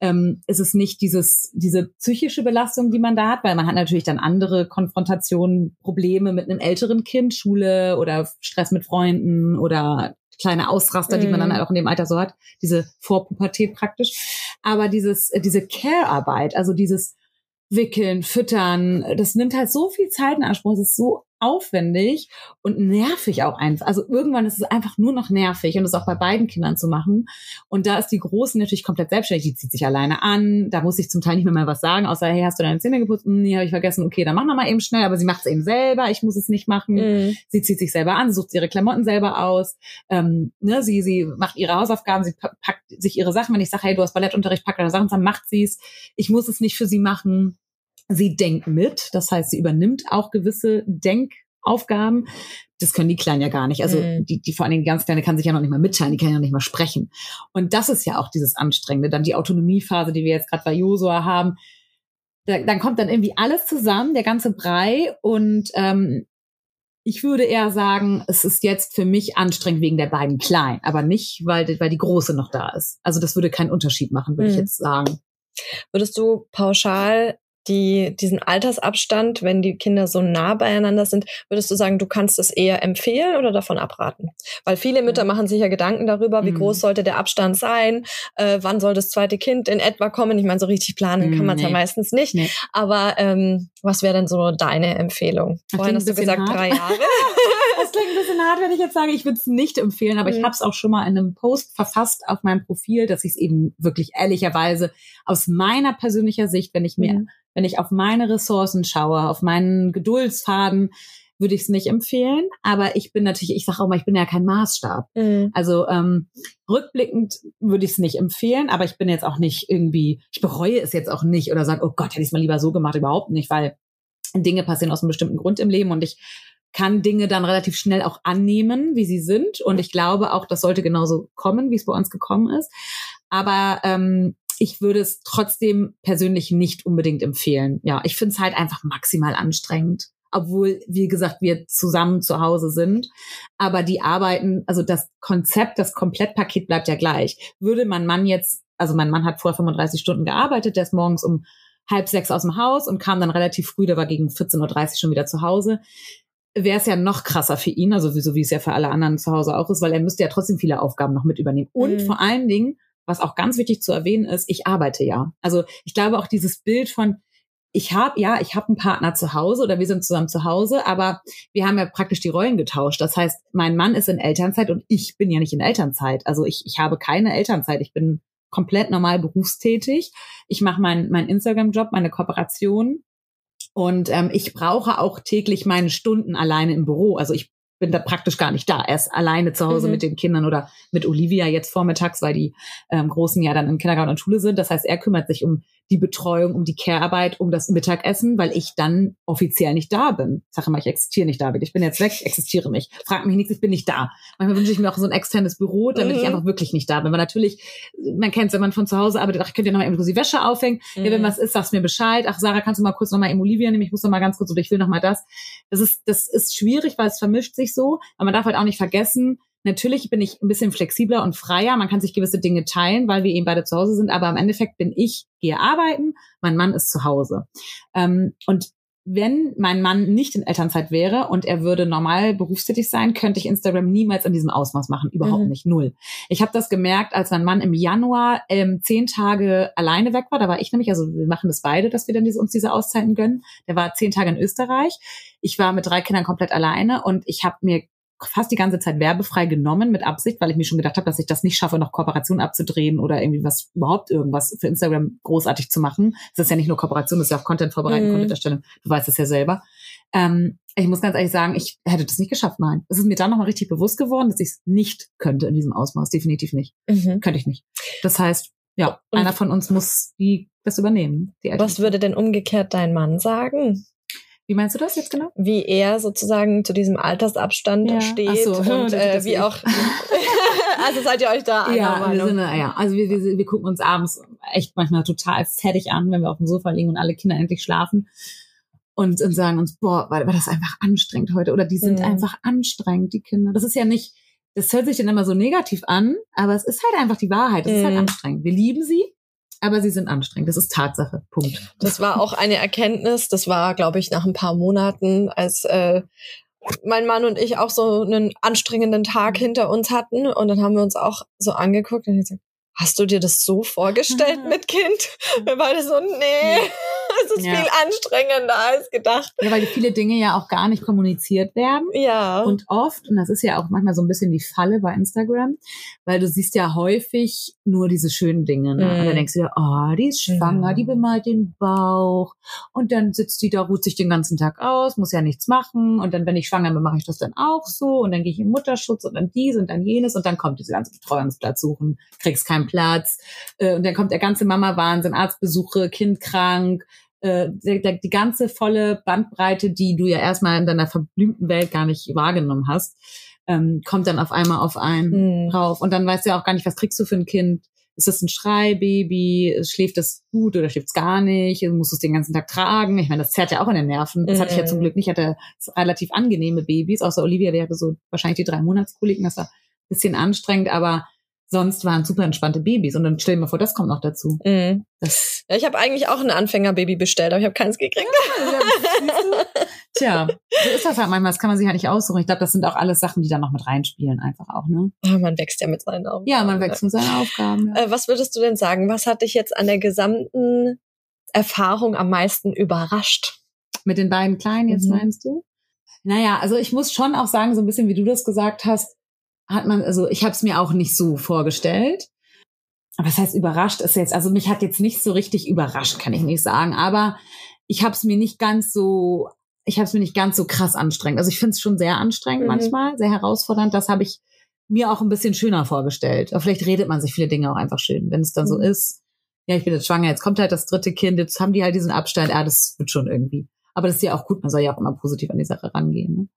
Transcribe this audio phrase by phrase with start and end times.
[0.00, 3.74] ähm, ist es nicht dieses, diese psychische Belastung, die man da hat, weil man hat
[3.74, 10.16] natürlich dann andere Konfrontationen, Probleme mit einem älteren Kind, Schule oder Stress mit Freunden oder
[10.40, 11.54] kleine Ausraster, die man dann mhm.
[11.54, 14.51] halt auch in dem Alter so hat, diese Vorpubertät praktisch.
[14.62, 17.16] Aber dieses, äh, diese Care-Arbeit, also dieses
[17.70, 20.74] Wickeln, Füttern, das nimmt halt so viel Zeit in Anspruch.
[20.74, 22.28] Es ist so aufwendig
[22.62, 23.86] und nervig auch einfach.
[23.86, 26.86] Also irgendwann ist es einfach nur noch nervig und das auch bei beiden Kindern zu
[26.86, 27.26] machen.
[27.68, 29.44] Und da ist die Große natürlich komplett selbstständig.
[29.44, 30.70] Die zieht sich alleine an.
[30.70, 32.78] Da muss ich zum Teil nicht mehr mal was sagen, außer, hey, hast du deine
[32.78, 33.24] Zähne geputzt?
[33.24, 34.04] Hm, nee, habe ich vergessen.
[34.04, 35.04] Okay, dann mach noch mal eben schnell.
[35.04, 36.10] Aber sie macht es eben selber.
[36.10, 36.94] Ich muss es nicht machen.
[36.94, 37.36] Mhm.
[37.48, 39.76] Sie zieht sich selber an, sucht ihre Klamotten selber aus.
[40.08, 43.54] Ähm, ne, sie, sie macht ihre Hausaufgaben, sie packt sich ihre Sachen.
[43.54, 45.78] Wenn ich sage, hey, du hast Ballettunterricht, pack deine Sachen zusammen, macht sie es.
[46.14, 47.58] Ich muss es nicht für sie machen.
[48.08, 52.26] Sie denkt mit, das heißt, sie übernimmt auch gewisse Denkaufgaben.
[52.78, 53.82] Das können die Kleinen ja gar nicht.
[53.82, 54.26] Also mhm.
[54.26, 56.18] die, die vor allen Dingen ganz Kleine kann sich ja noch nicht mal mitteilen, die
[56.18, 57.10] kann ja noch nicht mal sprechen.
[57.52, 59.08] Und das ist ja auch dieses Anstrengende.
[59.08, 61.56] Dann die Autonomiephase, die wir jetzt gerade bei Josua haben.
[62.46, 65.14] Da, dann kommt dann irgendwie alles zusammen, der ganze Brei.
[65.22, 66.26] Und ähm,
[67.04, 71.02] ich würde eher sagen, es ist jetzt für mich anstrengend wegen der beiden Kleinen, aber
[71.02, 73.00] nicht, weil, weil die Große noch da ist.
[73.02, 74.54] Also das würde keinen Unterschied machen, würde mhm.
[74.54, 75.18] ich jetzt sagen.
[75.92, 81.76] Würdest du pauschal die, diesen Altersabstand, wenn die Kinder so nah beieinander sind, würdest du
[81.76, 84.30] sagen, du kannst es eher empfehlen oder davon abraten?
[84.64, 86.58] Weil viele Mütter machen sich ja Gedanken darüber, wie mhm.
[86.58, 88.04] groß sollte der Abstand sein,
[88.36, 90.38] äh, wann soll das zweite Kind in etwa kommen.
[90.38, 91.68] Ich meine, so richtig planen mhm, kann man es nee.
[91.68, 92.34] ja meistens nicht.
[92.34, 92.50] Nee.
[92.72, 95.60] Aber ähm, was wäre denn so deine Empfehlung?
[95.74, 96.50] Vorhin hast du gesagt, hart.
[96.50, 96.94] drei Jahre.
[97.80, 100.30] das klingt ein bisschen hart, wenn ich jetzt sage, ich würde es nicht empfehlen, aber
[100.30, 100.38] mhm.
[100.38, 103.30] ich habe es auch schon mal in einem Post verfasst auf meinem Profil, dass ich
[103.30, 104.92] es eben wirklich ehrlicherweise
[105.24, 109.42] aus meiner persönlicher Sicht, wenn ich mir mhm wenn ich auf meine Ressourcen schaue, auf
[109.42, 110.90] meinen Geduldsfaden,
[111.38, 112.48] würde ich es nicht empfehlen.
[112.62, 115.08] Aber ich bin natürlich, ich sage auch mal, ich bin ja kein Maßstab.
[115.14, 115.50] Mhm.
[115.52, 116.28] Also ähm,
[116.68, 120.80] rückblickend würde ich es nicht empfehlen, aber ich bin jetzt auch nicht irgendwie, ich bereue
[120.80, 122.94] es jetzt auch nicht oder sage, oh Gott, hätte ich es mal lieber so gemacht,
[122.94, 123.76] überhaupt nicht, weil
[124.34, 126.16] Dinge passieren aus einem bestimmten Grund im Leben und ich
[126.72, 129.60] kann Dinge dann relativ schnell auch annehmen, wie sie sind.
[129.60, 132.72] Und ich glaube auch, das sollte genauso kommen, wie es bei uns gekommen ist.
[133.28, 137.80] Aber ähm, ich würde es trotzdem persönlich nicht unbedingt empfehlen.
[137.82, 140.10] Ja, ich finde es halt einfach maximal anstrengend.
[140.30, 143.08] Obwohl, wie gesagt, wir zusammen zu Hause sind.
[143.58, 147.54] Aber die arbeiten, also das Konzept, das Komplettpaket bleibt ja gleich.
[147.58, 151.24] Würde mein Mann jetzt, also mein Mann hat vor 35 Stunden gearbeitet, der ist morgens
[151.24, 151.44] um
[151.90, 154.96] halb sechs aus dem Haus und kam dann relativ früh, der war gegen 14.30 Uhr
[154.96, 155.80] schon wieder zu Hause
[156.54, 159.16] wäre es ja noch krasser für ihn, also so wie es ja für alle anderen
[159.16, 161.70] zu Hause auch ist, weil er müsste ja trotzdem viele Aufgaben noch mit übernehmen.
[161.72, 162.06] Und mhm.
[162.06, 165.32] vor allen Dingen was auch ganz wichtig zu erwähnen ist, ich arbeite ja.
[165.40, 167.16] Also ich glaube auch dieses Bild von,
[167.72, 170.86] ich habe ja, ich habe einen Partner zu Hause oder wir sind zusammen zu Hause,
[170.86, 173.00] aber wir haben ja praktisch die Rollen getauscht.
[173.00, 176.26] Das heißt, mein Mann ist in Elternzeit und ich bin ja nicht in Elternzeit.
[176.26, 177.80] Also ich, ich habe keine Elternzeit.
[177.80, 180.12] Ich bin komplett normal berufstätig.
[180.48, 183.02] Ich mache meinen mein Instagram-Job, meine Kooperation.
[183.74, 187.16] Und ähm, ich brauche auch täglich meine Stunden alleine im Büro.
[187.16, 187.51] Also ich
[187.82, 188.80] bin da praktisch gar nicht da.
[188.80, 189.92] Er ist alleine zu Hause mhm.
[189.94, 192.54] mit den Kindern oder mit Olivia jetzt vormittags, weil die
[192.92, 194.56] ähm, Großen ja dann im Kindergarten und Schule sind.
[194.56, 198.52] Das heißt, er kümmert sich um die Betreuung, um die Care-Arbeit, um das Mittagessen, weil
[198.56, 200.42] ich dann offiziell nicht da bin.
[200.48, 201.62] Ich sage immer, ich existiere nicht, David.
[201.62, 202.90] Ich bin jetzt weg, existiere nicht.
[203.06, 204.10] Frag mich nichts, ich bin nicht da.
[204.38, 206.22] Manchmal wünsche ich mir auch so ein externes Büro, damit mhm.
[206.22, 207.12] ich einfach wirklich nicht da bin.
[207.12, 207.62] Weil natürlich,
[208.16, 210.02] man kennt es, wenn man von zu Hause arbeitet, ach, ich könnte ja noch eben
[210.02, 210.80] die Wäsche aufhängen.
[210.96, 211.04] Mhm.
[211.04, 211.26] Ja, wenn mhm.
[211.26, 212.24] was ist, sagst mir Bescheid.
[212.26, 213.82] Ach, Sarah, kannst du mal kurz noch mal im Olivia nehmen?
[213.82, 215.24] Ich muss noch mal ganz kurz oder ich will noch mal das.
[215.70, 217.98] Das ist, das ist schwierig, weil es vermischt sich so.
[218.16, 221.76] Aber man darf halt auch nicht vergessen, Natürlich bin ich ein bisschen flexibler und freier.
[221.76, 224.10] Man kann sich gewisse Dinge teilen, weil wir eben beide zu Hause sind.
[224.10, 227.46] Aber im Endeffekt bin ich, gehe arbeiten, mein Mann ist zu Hause.
[227.94, 228.72] Ähm, und
[229.04, 233.46] wenn mein Mann nicht in Elternzeit wäre und er würde normal berufstätig sein, könnte ich
[233.46, 235.10] Instagram niemals in diesem Ausmaß machen.
[235.10, 235.48] Überhaupt mhm.
[235.48, 235.66] nicht.
[235.66, 235.94] Null.
[236.28, 240.38] Ich habe das gemerkt, als mein Mann im Januar ähm, zehn Tage alleine weg war.
[240.38, 242.72] Da war ich nämlich, also wir machen das beide, dass wir dann diese, uns diese
[242.72, 243.42] Auszeiten gönnen.
[243.66, 244.96] Der war zehn Tage in Österreich.
[245.40, 247.82] Ich war mit drei Kindern komplett alleine und ich habe mir
[248.26, 251.18] fast die ganze Zeit werbefrei genommen mit Absicht, weil ich mir schon gedacht habe, dass
[251.18, 255.70] ich das nicht schaffe, noch Kooperation abzudrehen oder irgendwie was überhaupt irgendwas für Instagram großartig
[255.70, 256.16] zu machen.
[256.36, 258.12] Das ist ja nicht nur Kooperation, das ist ja auch Content vorbereiten, mhm.
[258.12, 258.64] Content erstellen.
[258.84, 259.62] Du weißt es ja selber.
[260.12, 262.84] Ähm, ich muss ganz ehrlich sagen, ich hätte das nicht geschafft, nein.
[262.88, 265.72] Es ist mir dann nochmal richtig bewusst geworden, dass ich es nicht könnte in diesem
[265.72, 266.10] Ausmaß.
[266.10, 266.74] Definitiv nicht.
[266.88, 267.20] Mhm.
[267.20, 267.64] Könnte ich nicht.
[268.02, 271.34] Das heißt, ja, Und einer von uns muss die das übernehmen.
[271.56, 273.84] was würde denn umgekehrt dein Mann sagen?
[274.46, 275.30] Wie meinst du das jetzt genau?
[275.36, 278.00] Wie er sozusagen zu diesem Altersabstand ja.
[278.00, 279.56] steht so, und äh, wie auch.
[280.84, 282.12] also seid ihr euch da ja?
[282.12, 284.20] Wir sind, ja, also wir, wir, wir gucken uns abends
[284.52, 287.62] echt manchmal total fertig an, wenn wir auf dem Sofa liegen und alle Kinder endlich
[287.62, 288.08] schlafen
[288.94, 292.04] und, und sagen uns, boah, war, war das einfach anstrengend heute oder die sind mhm.
[292.04, 293.52] einfach anstrengend, die Kinder.
[293.52, 294.14] Das ist ja nicht,
[294.54, 297.66] das hört sich dann immer so negativ an, aber es ist halt einfach die Wahrheit.
[297.66, 297.78] Es mhm.
[297.78, 298.00] ist halt mhm.
[298.00, 298.44] anstrengend.
[298.44, 299.04] Wir lieben sie,
[299.62, 300.48] aber sie sind anstrengend.
[300.48, 301.22] Das ist Tatsache.
[301.30, 301.74] Punkt.
[301.78, 303.28] Das war auch eine Erkenntnis.
[303.28, 306.02] Das war, glaube ich, nach ein paar Monaten, als äh,
[306.84, 310.26] mein Mann und ich auch so einen anstrengenden Tag hinter uns hatten.
[310.26, 312.40] Und dann haben wir uns auch so angeguckt und gesagt,
[312.74, 315.16] hast du dir das so vorgestellt mit Kind?
[315.44, 316.58] Wir beide so, nee.
[317.24, 317.54] Es ist Ja.
[317.54, 319.32] viel anstrengender als gedacht.
[319.40, 321.88] Ja, weil viele Dinge ja auch gar nicht kommuniziert werden.
[321.92, 322.42] Ja.
[322.42, 325.56] Und oft, und das ist ja auch manchmal so ein bisschen die Falle bei Instagram,
[326.04, 328.74] weil du siehst ja häufig nur diese schönen Dinge.
[328.76, 328.84] Ne?
[328.84, 328.90] Mhm.
[329.00, 330.74] Und dann denkst du dir, oh, die ist schwanger, Ja.
[330.74, 332.34] die bemalt den Bauch.
[332.72, 336.00] Und dann sitzt die da, ruht sich den ganzen Tag aus, muss ja nichts machen.
[336.00, 338.00] Und dann, wenn ich schwanger bin, mache ich das dann auch so.
[338.00, 340.16] Und dann gehe ich in Mutterschutz und dann dies und dann jenes.
[340.16, 343.18] Und dann kommt diese ganze Betreuungsplatz suchen, kriegst keinen Platz.
[343.58, 346.84] Äh, Und dann kommt der ganze Mama-Wahnsinn, Arztbesuche, Kind krank,
[347.22, 347.48] äh,
[348.02, 352.66] die ganze volle Bandbreite, die du ja erstmal in deiner verblümten Welt gar nicht wahrgenommen
[352.68, 352.96] hast,
[353.46, 355.50] ähm, kommt dann auf einmal auf einen Mhm.
[355.50, 355.80] drauf.
[355.80, 357.64] Und dann weißt du ja auch gar nicht, was kriegst du für ein Kind.
[357.96, 359.58] Ist das ein Schreibaby?
[359.68, 361.62] Schläft das gut oder schläft es gar nicht?
[361.70, 362.98] Musst du es den ganzen Tag tragen?
[362.98, 364.26] Ich meine, das zerrt ja auch in den Nerven.
[364.26, 364.68] Das hatte ich ja Mhm.
[364.68, 365.06] zum Glück nicht.
[365.06, 365.36] Ich hatte
[365.76, 369.24] relativ angenehme Babys, außer Olivia, die hatte so wahrscheinlich die drei Monatskoliken.
[369.24, 369.50] Das war ein
[369.88, 371.06] bisschen anstrengend, aber
[371.52, 372.96] sonst waren super entspannte Babys.
[372.96, 374.38] Und dann stell dir mal vor, das kommt noch dazu.
[374.44, 374.84] Mhm.
[375.48, 378.08] Ja, ich habe eigentlich auch ein Anfängerbaby bestellt, aber ich habe keins gekriegt.
[379.94, 380.26] Tja,
[380.64, 381.30] so ist das halt manchmal.
[381.30, 382.20] Das kann man sich halt nicht aussuchen.
[382.20, 384.90] Ich glaube, das sind auch alles Sachen, die da noch mit reinspielen, einfach auch, ne?
[385.04, 386.26] Ah, Man wächst ja mit seinen Augen.
[386.26, 387.72] Ja, man wächst mit seinen Aufgaben.
[387.76, 387.82] Ja.
[387.84, 388.88] Äh, was würdest du denn sagen?
[388.88, 390.80] Was hat dich jetzt an der gesamten
[391.32, 393.40] Erfahrung am meisten überrascht?
[393.84, 394.96] Mit den beiden Kleinen jetzt Mhm.
[394.96, 395.44] meinst du?
[396.04, 398.96] Naja, also ich muss schon auch sagen, so ein bisschen wie du das gesagt hast,
[399.54, 402.08] hat man, also ich habe es mir auch nicht so vorgestellt.
[402.98, 406.12] Aber was heißt überrascht ist jetzt, also mich hat jetzt nicht so richtig überrascht, kann
[406.12, 406.74] ich nicht sagen.
[406.74, 407.16] Aber
[407.66, 409.28] ich habe es mir nicht ganz so,
[409.64, 411.18] ich habe es mir nicht ganz so krass anstrengend.
[411.18, 412.48] Also ich finde es schon sehr anstrengend Mhm.
[412.48, 413.72] manchmal, sehr herausfordernd.
[413.72, 414.20] Das habe ich
[414.68, 416.32] mir auch ein bisschen schöner vorgestellt.
[416.32, 418.64] Aber vielleicht redet man sich viele Dinge auch einfach schön, wenn es dann so Mhm.
[418.64, 419.00] ist.
[419.46, 421.74] Ja, ich bin jetzt schwanger, jetzt kommt halt das dritte Kind, jetzt haben die halt
[421.74, 423.48] diesen Abstand, ja, das wird schon irgendwie.
[423.74, 425.70] Aber das ist ja auch gut, man soll ja auch immer positiv an die Sache
[425.74, 426.14] rangehen.
[426.14, 426.28] Ne?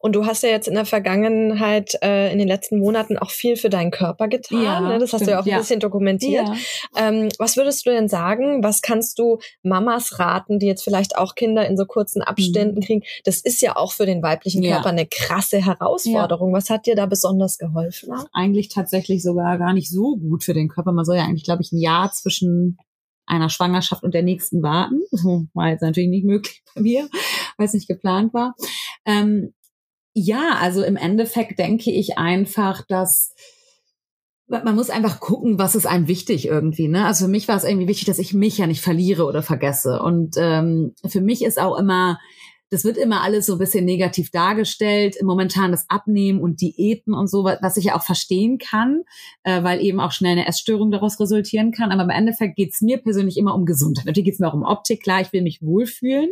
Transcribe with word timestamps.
Und 0.00 0.14
du 0.14 0.26
hast 0.26 0.42
ja 0.42 0.48
jetzt 0.48 0.68
in 0.68 0.74
der 0.74 0.84
Vergangenheit, 0.84 1.96
äh, 2.02 2.32
in 2.32 2.38
den 2.38 2.48
letzten 2.48 2.78
Monaten 2.78 3.18
auch 3.18 3.30
viel 3.30 3.56
für 3.56 3.70
deinen 3.70 3.90
Körper 3.90 4.28
getan. 4.28 4.62
Ja, 4.62 4.80
ne? 4.80 4.98
Das 4.98 5.12
hast 5.12 5.26
du 5.26 5.30
ja 5.30 5.38
auch 5.38 5.42
stimmt, 5.42 5.52
ein 5.52 5.56
ja. 5.56 5.58
bisschen 5.58 5.80
dokumentiert. 5.80 6.48
Ähm, 6.96 7.28
was 7.38 7.56
würdest 7.56 7.86
du 7.86 7.90
denn 7.90 8.08
sagen? 8.08 8.62
Was 8.62 8.82
kannst 8.82 9.18
du 9.18 9.38
Mamas 9.62 10.18
raten, 10.18 10.58
die 10.58 10.66
jetzt 10.66 10.82
vielleicht 10.82 11.16
auch 11.16 11.34
Kinder 11.34 11.66
in 11.66 11.76
so 11.76 11.84
kurzen 11.84 12.22
Abständen 12.22 12.80
kriegen? 12.80 13.02
Das 13.24 13.40
ist 13.40 13.60
ja 13.60 13.76
auch 13.76 13.92
für 13.92 14.06
den 14.06 14.22
weiblichen 14.22 14.60
Mhm. 14.60 14.64
Ja. 14.64 14.74
Körper 14.76 14.90
eine 14.90 15.06
krasse 15.06 15.64
Herausforderung. 15.64 16.52
Was 16.52 16.70
hat 16.70 16.86
dir 16.86 16.94
da 16.94 17.06
besonders 17.06 17.58
geholfen? 17.58 18.10
Eigentlich 18.32 18.68
tatsächlich 18.68 19.22
sogar 19.22 19.58
gar 19.58 19.72
nicht 19.72 19.90
so 19.90 20.16
gut 20.16 20.44
für 20.44 20.54
den 20.54 20.68
Körper. 20.68 20.92
Man 20.92 21.04
soll 21.04 21.16
ja 21.16 21.24
eigentlich, 21.24 21.44
glaube 21.44 21.62
ich, 21.62 21.72
ein 21.72 21.78
Jahr 21.78 22.10
zwischen 22.12 22.78
einer 23.26 23.50
Schwangerschaft 23.50 24.02
und 24.02 24.14
der 24.14 24.22
nächsten 24.22 24.62
warten. 24.62 25.00
War 25.54 25.70
jetzt 25.70 25.82
natürlich 25.82 26.10
nicht 26.10 26.24
möglich 26.24 26.62
bei 26.74 26.82
mir, 26.82 27.08
weil 27.56 27.66
es 27.66 27.74
nicht 27.74 27.88
geplant 27.88 28.34
war. 28.34 28.54
Ähm, 29.04 29.54
ja, 30.12 30.56
also 30.60 30.82
im 30.82 30.96
Endeffekt 30.96 31.58
denke 31.58 31.90
ich 31.90 32.18
einfach, 32.18 32.82
dass 32.86 33.34
man 34.46 34.74
muss 34.74 34.90
einfach 34.90 35.20
gucken, 35.20 35.58
was 35.58 35.74
ist 35.74 35.86
einem 35.86 36.06
wichtig 36.06 36.46
irgendwie. 36.46 36.88
Ne? 36.88 37.06
Also 37.06 37.24
für 37.24 37.30
mich 37.30 37.48
war 37.48 37.56
es 37.56 37.64
irgendwie 37.64 37.88
wichtig, 37.88 38.04
dass 38.06 38.18
ich 38.18 38.34
mich 38.34 38.58
ja 38.58 38.66
nicht 38.66 38.82
verliere 38.82 39.24
oder 39.24 39.42
vergesse. 39.42 40.02
Und 40.02 40.36
ähm, 40.38 40.94
für 41.06 41.22
mich 41.22 41.42
ist 41.44 41.58
auch 41.58 41.78
immer, 41.78 42.18
das 42.70 42.84
wird 42.84 42.96
immer 42.96 43.22
alles 43.22 43.46
so 43.46 43.52
ein 43.54 43.58
bisschen 43.58 43.84
negativ 43.84 44.30
dargestellt. 44.30 45.16
Momentan 45.22 45.70
das 45.70 45.84
Abnehmen 45.88 46.40
und 46.40 46.60
Diäten 46.60 47.14
und 47.14 47.28
so, 47.28 47.44
was 47.44 47.76
ich 47.76 47.84
ja 47.84 47.96
auch 47.96 48.02
verstehen 48.02 48.58
kann, 48.58 49.02
äh, 49.44 49.62
weil 49.62 49.80
eben 49.80 50.00
auch 50.00 50.12
schnell 50.12 50.32
eine 50.32 50.46
Essstörung 50.46 50.90
daraus 50.90 51.20
resultieren 51.20 51.70
kann. 51.72 51.92
Aber 51.92 52.02
im 52.02 52.10
Endeffekt 52.10 52.56
geht's 52.56 52.80
mir 52.80 52.98
persönlich 52.98 53.36
immer 53.36 53.54
um 53.54 53.64
Gesundheit. 53.66 54.06
Natürlich 54.06 54.26
geht's 54.26 54.38
mir 54.40 54.48
auch 54.48 54.54
um 54.54 54.64
Optik. 54.64 55.02
Klar, 55.02 55.20
ich 55.20 55.32
will 55.32 55.42
mich 55.42 55.62
wohlfühlen. 55.62 56.30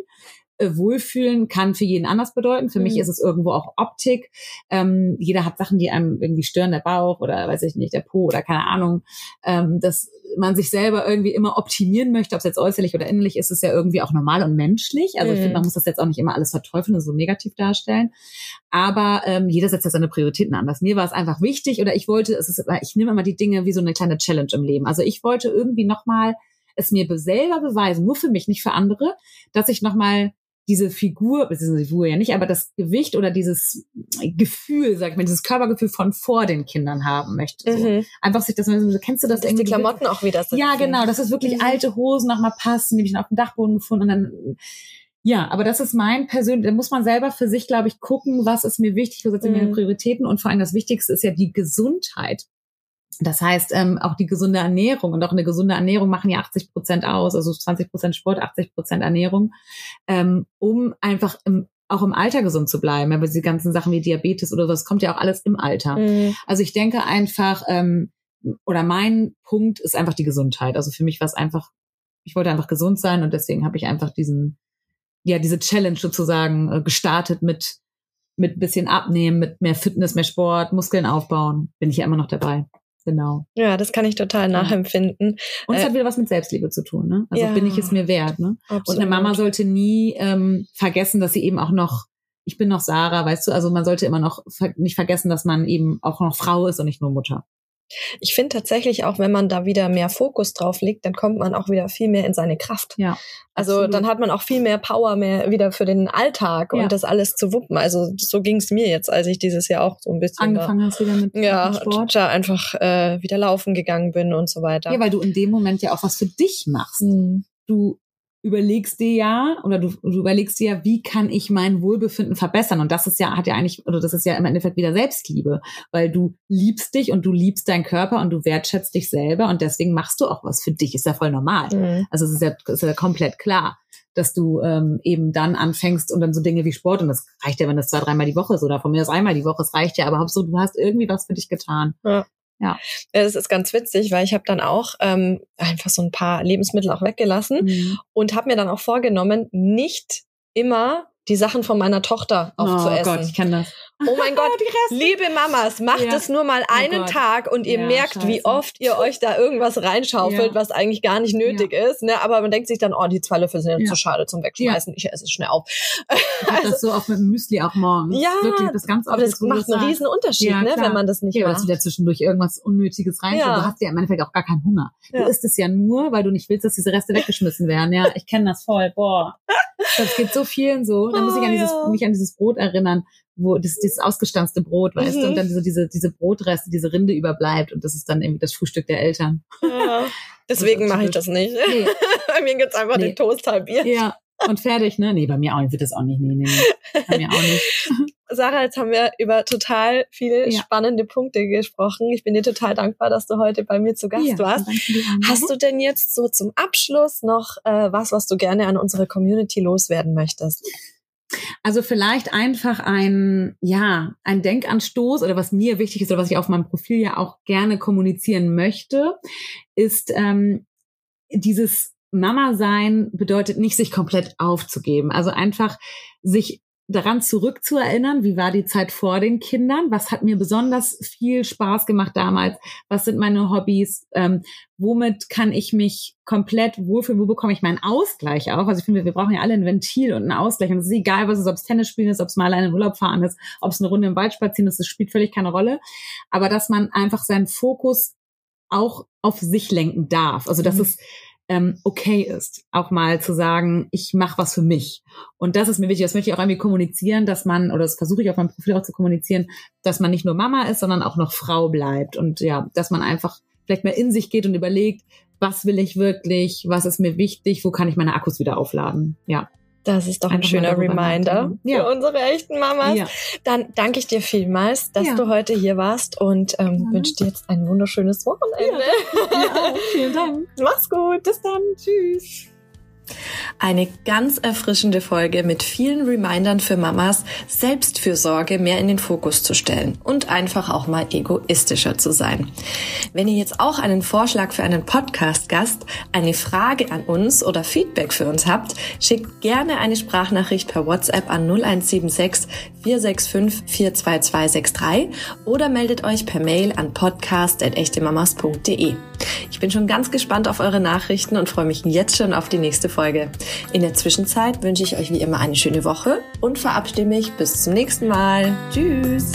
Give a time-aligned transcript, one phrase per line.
[0.59, 2.69] Äh, Wohlfühlen kann für jeden anders bedeuten.
[2.71, 3.01] Für mich Mhm.
[3.01, 4.31] ist es irgendwo auch Optik.
[4.71, 8.01] Ähm, jeder hat Sachen, die einem irgendwie stören, der Bauch oder weiß ich nicht, der
[8.03, 9.03] Po oder keine Ahnung.
[9.45, 13.37] Ähm, dass man sich selber irgendwie immer optimieren möchte, ob es jetzt äußerlich oder innerlich
[13.37, 15.15] ist, ist ja irgendwie auch normal und menschlich.
[15.19, 15.43] Also ich Mhm.
[15.43, 18.13] finde, man muss das jetzt auch nicht immer alles verteufeln und so negativ darstellen.
[18.71, 20.81] Aber ähm, jeder setzt ja seine Prioritäten anders.
[20.81, 23.65] Mir war es einfach wichtig oder ich wollte, es ist, ich nehme immer die Dinge
[23.65, 24.87] wie so eine kleine Challenge im Leben.
[24.87, 26.35] Also ich wollte irgendwie nochmal
[26.75, 29.15] es mir be- selber beweisen, nur für mich, nicht für andere,
[29.53, 30.33] dass ich nochmal
[30.69, 33.85] diese Figur, beziehungsweise die Figur ja nicht, aber das Gewicht oder dieses
[34.37, 37.73] Gefühl, sag ich mal, dieses Körpergefühl von vor den Kindern haben möchte.
[37.77, 37.89] So.
[37.89, 38.05] Mhm.
[38.21, 39.65] Einfach sich das, kennst du das Dass die irgendwie?
[39.65, 40.59] Klamotten auch wieder sitzen.
[40.59, 41.63] Ja, genau, dass es wirklich Mhm.
[41.63, 44.57] alte Hosen nochmal passen, die hab ich dann auf dem Dachboden gefunden und dann,
[45.25, 48.45] ja, aber das ist mein persönlich, da muss man selber für sich, glaube ich, gucken,
[48.47, 49.73] was ist mir wichtig, wo setze ich meine Mhm.
[49.73, 52.45] Prioritäten und vor allem das Wichtigste ist ja die Gesundheit.
[53.25, 56.73] Das heißt, ähm, auch die gesunde Ernährung und auch eine gesunde Ernährung machen ja 80
[56.73, 59.53] Prozent aus, also 20 Prozent Sport, 80 Prozent Ernährung,
[60.07, 63.13] ähm, um einfach im, auch im Alter gesund zu bleiben.
[63.13, 65.97] Aber diese ganzen Sachen wie Diabetes oder das kommt ja auch alles im Alter.
[65.97, 66.35] Mhm.
[66.47, 68.11] Also ich denke einfach, ähm,
[68.65, 70.77] oder mein Punkt ist einfach die Gesundheit.
[70.77, 71.71] Also für mich war es einfach,
[72.25, 74.59] ich wollte einfach gesund sein und deswegen habe ich einfach diesen,
[75.25, 77.83] ja, diese Challenge sozusagen äh, gestartet mit
[78.37, 81.73] mit bisschen abnehmen, mit mehr Fitness, mehr Sport, Muskeln aufbauen.
[81.79, 82.67] Bin ich ja immer noch dabei.
[83.05, 83.47] Genau.
[83.55, 84.63] Ja, das kann ich total Ja.
[84.63, 85.37] nachempfinden.
[85.67, 87.27] Und es Äh, hat wieder was mit Selbstliebe zu tun, ne?
[87.31, 87.53] Also Ja.
[87.53, 88.57] bin ich es mir wert, ne?
[88.69, 89.01] Und Absolut.
[89.01, 92.05] eine Mama sollte nie ähm, vergessen, dass sie eben auch noch,
[92.45, 95.45] ich bin noch Sarah, weißt du, also man sollte immer noch ver nicht vergessen, dass
[95.45, 97.45] man eben auch noch Frau ist und nicht nur Mutter.
[98.21, 101.55] Ich finde tatsächlich auch, wenn man da wieder mehr Fokus drauf legt, dann kommt man
[101.55, 102.95] auch wieder viel mehr in seine Kraft.
[102.97, 103.17] Ja.
[103.55, 103.95] Also absolut.
[103.95, 106.83] dann hat man auch viel mehr Power mehr wieder für den Alltag Ja.
[106.83, 107.77] und das alles zu wuppen.
[107.77, 110.85] Also so ging es mir jetzt, als ich dieses Jahr auch so ein bisschen angefangen
[110.85, 112.15] hast wieder mit, da, ja, mit Sport.
[112.15, 114.91] da einfach äh, wieder laufen gegangen bin und so weiter.
[114.93, 117.03] Ja, weil du in dem Moment ja auch was für dich machst.
[117.03, 117.45] Mhm.
[117.67, 117.99] Du
[118.43, 122.81] überlegst dir ja, oder du, du überlegst dir ja, wie kann ich mein Wohlbefinden verbessern?
[122.81, 125.61] Und das ist ja, hat ja eigentlich, oder das ist ja im Endeffekt wieder Selbstliebe,
[125.93, 129.63] weil du liebst dich und du liebst deinen Körper und du wertschätzt dich selber und
[129.63, 130.95] deswegen machst du auch was für dich.
[130.95, 131.69] Ist ja voll normal.
[131.73, 132.07] Mhm.
[132.11, 133.79] Also es ist ja, ist ja komplett klar.
[134.15, 137.61] dass du ähm, eben dann anfängst und dann so Dinge wie Sport, und das reicht
[137.61, 139.63] ja, wenn das zwei, dreimal die Woche ist oder von mir aus einmal die Woche,
[139.63, 141.95] es reicht ja, aber Hauptsache du hast irgendwie was für dich getan.
[142.05, 142.27] Ja.
[142.63, 142.79] Ja.
[143.13, 146.91] Das ist ganz witzig, weil ich habe dann auch ähm, einfach so ein paar Lebensmittel
[146.91, 147.99] auch weggelassen mhm.
[148.13, 150.23] und habe mir dann auch vorgenommen, nicht
[150.55, 153.11] immer die Sachen von meiner Tochter auch oh zu essen.
[153.11, 153.73] Oh Gott, ich kenne das.
[154.09, 154.51] Oh mein Gott,
[154.91, 156.15] liebe Mamas, macht ja.
[156.15, 158.29] es nur mal oh einen oh Tag und ihr ja, merkt, scheiße.
[158.29, 160.55] wie oft ihr euch da irgendwas reinschaufelt, ja.
[160.55, 162.03] was eigentlich gar nicht nötig ist.
[162.03, 162.21] Ne?
[162.23, 164.95] Aber man denkt sich dann, oh, die zwei Löffel sind zu schade zum Wegschmeißen.
[164.97, 165.65] Ich esse es schnell auf.
[165.69, 168.21] Ich also, das so auch mit dem Müsli auch morgens.
[168.21, 171.37] Ja, Wirklich, das ganz aber das macht einen riesen Unterschied, ne, wenn man das nicht
[171.37, 171.61] ja, macht.
[171.61, 173.39] Weil du da zwischendurch irgendwas Unnötiges rein.
[173.39, 173.57] Ja.
[173.57, 174.93] Du hast ja im Endeffekt auch gar keinen Hunger.
[175.13, 177.93] Du isst es ja nur, weil du nicht willst, dass diese Reste weggeschmissen werden.
[177.93, 178.93] Ja, ich kenne das voll.
[178.95, 179.37] Boah.
[179.97, 181.11] Das geht so vielen so.
[181.11, 183.05] Da muss ich an oh, dieses, mich an dieses Brot erinnern,
[183.37, 185.21] wo das dieses ausgestanzte Brot, weißt mhm.
[185.21, 188.41] du, und dann so diese diese Brotreste, diese Rinde überbleibt und das ist dann irgendwie
[188.41, 189.43] das Frühstück der Eltern.
[189.63, 190.07] Ja.
[190.49, 191.55] Deswegen mache ich das nicht.
[191.55, 191.87] Nee.
[192.29, 193.07] bei mir gibt's einfach nee.
[193.07, 193.87] den Toast halbiert.
[193.87, 194.17] Ja.
[194.49, 195.15] Und fertig, ne?
[195.15, 196.21] Nee, bei mir auch nicht, wird das auch nicht.
[196.21, 197.03] Nee, nee, nee.
[197.09, 197.91] Bei mir auch nicht.
[198.29, 200.61] Sarah, jetzt haben wir über total viele ja.
[200.61, 202.11] spannende Punkte gesprochen.
[202.13, 204.67] Ich bin dir total dankbar, dass du heute bei mir zu Gast ja, warst.
[205.29, 209.07] Hast du denn jetzt so zum Abschluss noch äh, was, was du gerne an unsere
[209.07, 210.67] Community loswerden möchtest?
[211.63, 216.37] Also vielleicht einfach ein, ja, ein Denkanstoß oder was mir wichtig ist oder was ich
[216.37, 219.15] auf meinem Profil ja auch gerne kommunizieren möchte,
[219.75, 220.67] ist ähm,
[221.31, 225.11] dieses Mama sein bedeutet nicht, sich komplett aufzugeben.
[225.11, 225.79] Also einfach
[226.23, 226.63] sich
[226.93, 231.87] daran zurückzuerinnern, wie war die Zeit vor den Kindern, was hat mir besonders viel Spaß
[231.87, 232.57] gemacht damals,
[232.89, 234.43] was sind meine Hobbys, ähm,
[234.79, 238.67] womit kann ich mich komplett wohlfühlen, wo bekomme ich meinen Ausgleich auch.
[238.69, 240.93] Also ich finde, wir brauchen ja alle ein Ventil und einen Ausgleich und es ist
[240.93, 242.97] egal, was es ist, ob es Tennis spielen ist, ob es mal alleine in Urlaub
[242.97, 245.81] fahren ist, ob es eine Runde im Wald spazieren ist, das spielt völlig keine Rolle.
[246.31, 248.15] Aber dass man einfach seinen Fokus
[248.69, 250.49] auch auf sich lenken darf.
[250.49, 250.83] Also dass mhm.
[250.83, 250.99] es
[251.53, 255.03] ähm, okay ist, auch mal zu sagen, ich mache was für mich.
[255.37, 257.97] Und das ist mir wichtig, das möchte ich auch irgendwie kommunizieren, dass man, oder das
[257.97, 259.49] versuche ich auf meinem Profil auch zu kommunizieren,
[259.83, 262.17] dass man nicht nur Mama ist, sondern auch noch Frau bleibt.
[262.17, 265.03] Und ja, dass man einfach vielleicht mal in sich geht und überlegt,
[265.41, 269.19] was will ich wirklich, was ist mir wichtig, wo kann ich meine Akkus wieder aufladen.
[269.27, 269.51] Ja.
[269.85, 271.79] Das ist doch ein schöner Reminder ja.
[271.79, 272.97] für unsere echten Mamas.
[272.97, 273.07] Ja.
[273.45, 275.15] Dann danke ich dir vielmals, dass ja.
[275.15, 278.85] du heute hier warst und ähm, wünsche dir jetzt ein wunderschönes Wochenende.
[279.33, 280.49] Ja, Vielen Dank.
[280.61, 281.23] Mach's gut.
[281.23, 281.61] Bis dann.
[281.77, 282.52] Tschüss.
[283.59, 289.55] Eine ganz erfrischende Folge mit vielen Remindern für Mamas, Selbstfürsorge mehr in den Fokus zu
[289.55, 292.51] stellen und einfach auch mal egoistischer zu sein.
[293.13, 298.13] Wenn ihr jetzt auch einen Vorschlag für einen Podcast-Gast, eine Frage an uns oder Feedback
[298.13, 305.09] für uns habt, schickt gerne eine Sprachnachricht per WhatsApp an 0176 465 42263
[305.45, 308.95] oder meldet euch per Mail an podcast.echtemamas.de.
[309.51, 312.59] Ich bin schon ganz gespannt auf eure Nachrichten und freue mich jetzt schon auf die
[312.59, 313.31] nächste Folge.
[313.73, 317.63] In der Zwischenzeit wünsche ich euch wie immer eine schöne Woche und verabschiede mich bis
[317.63, 318.57] zum nächsten Mal.
[318.73, 319.33] Tschüss!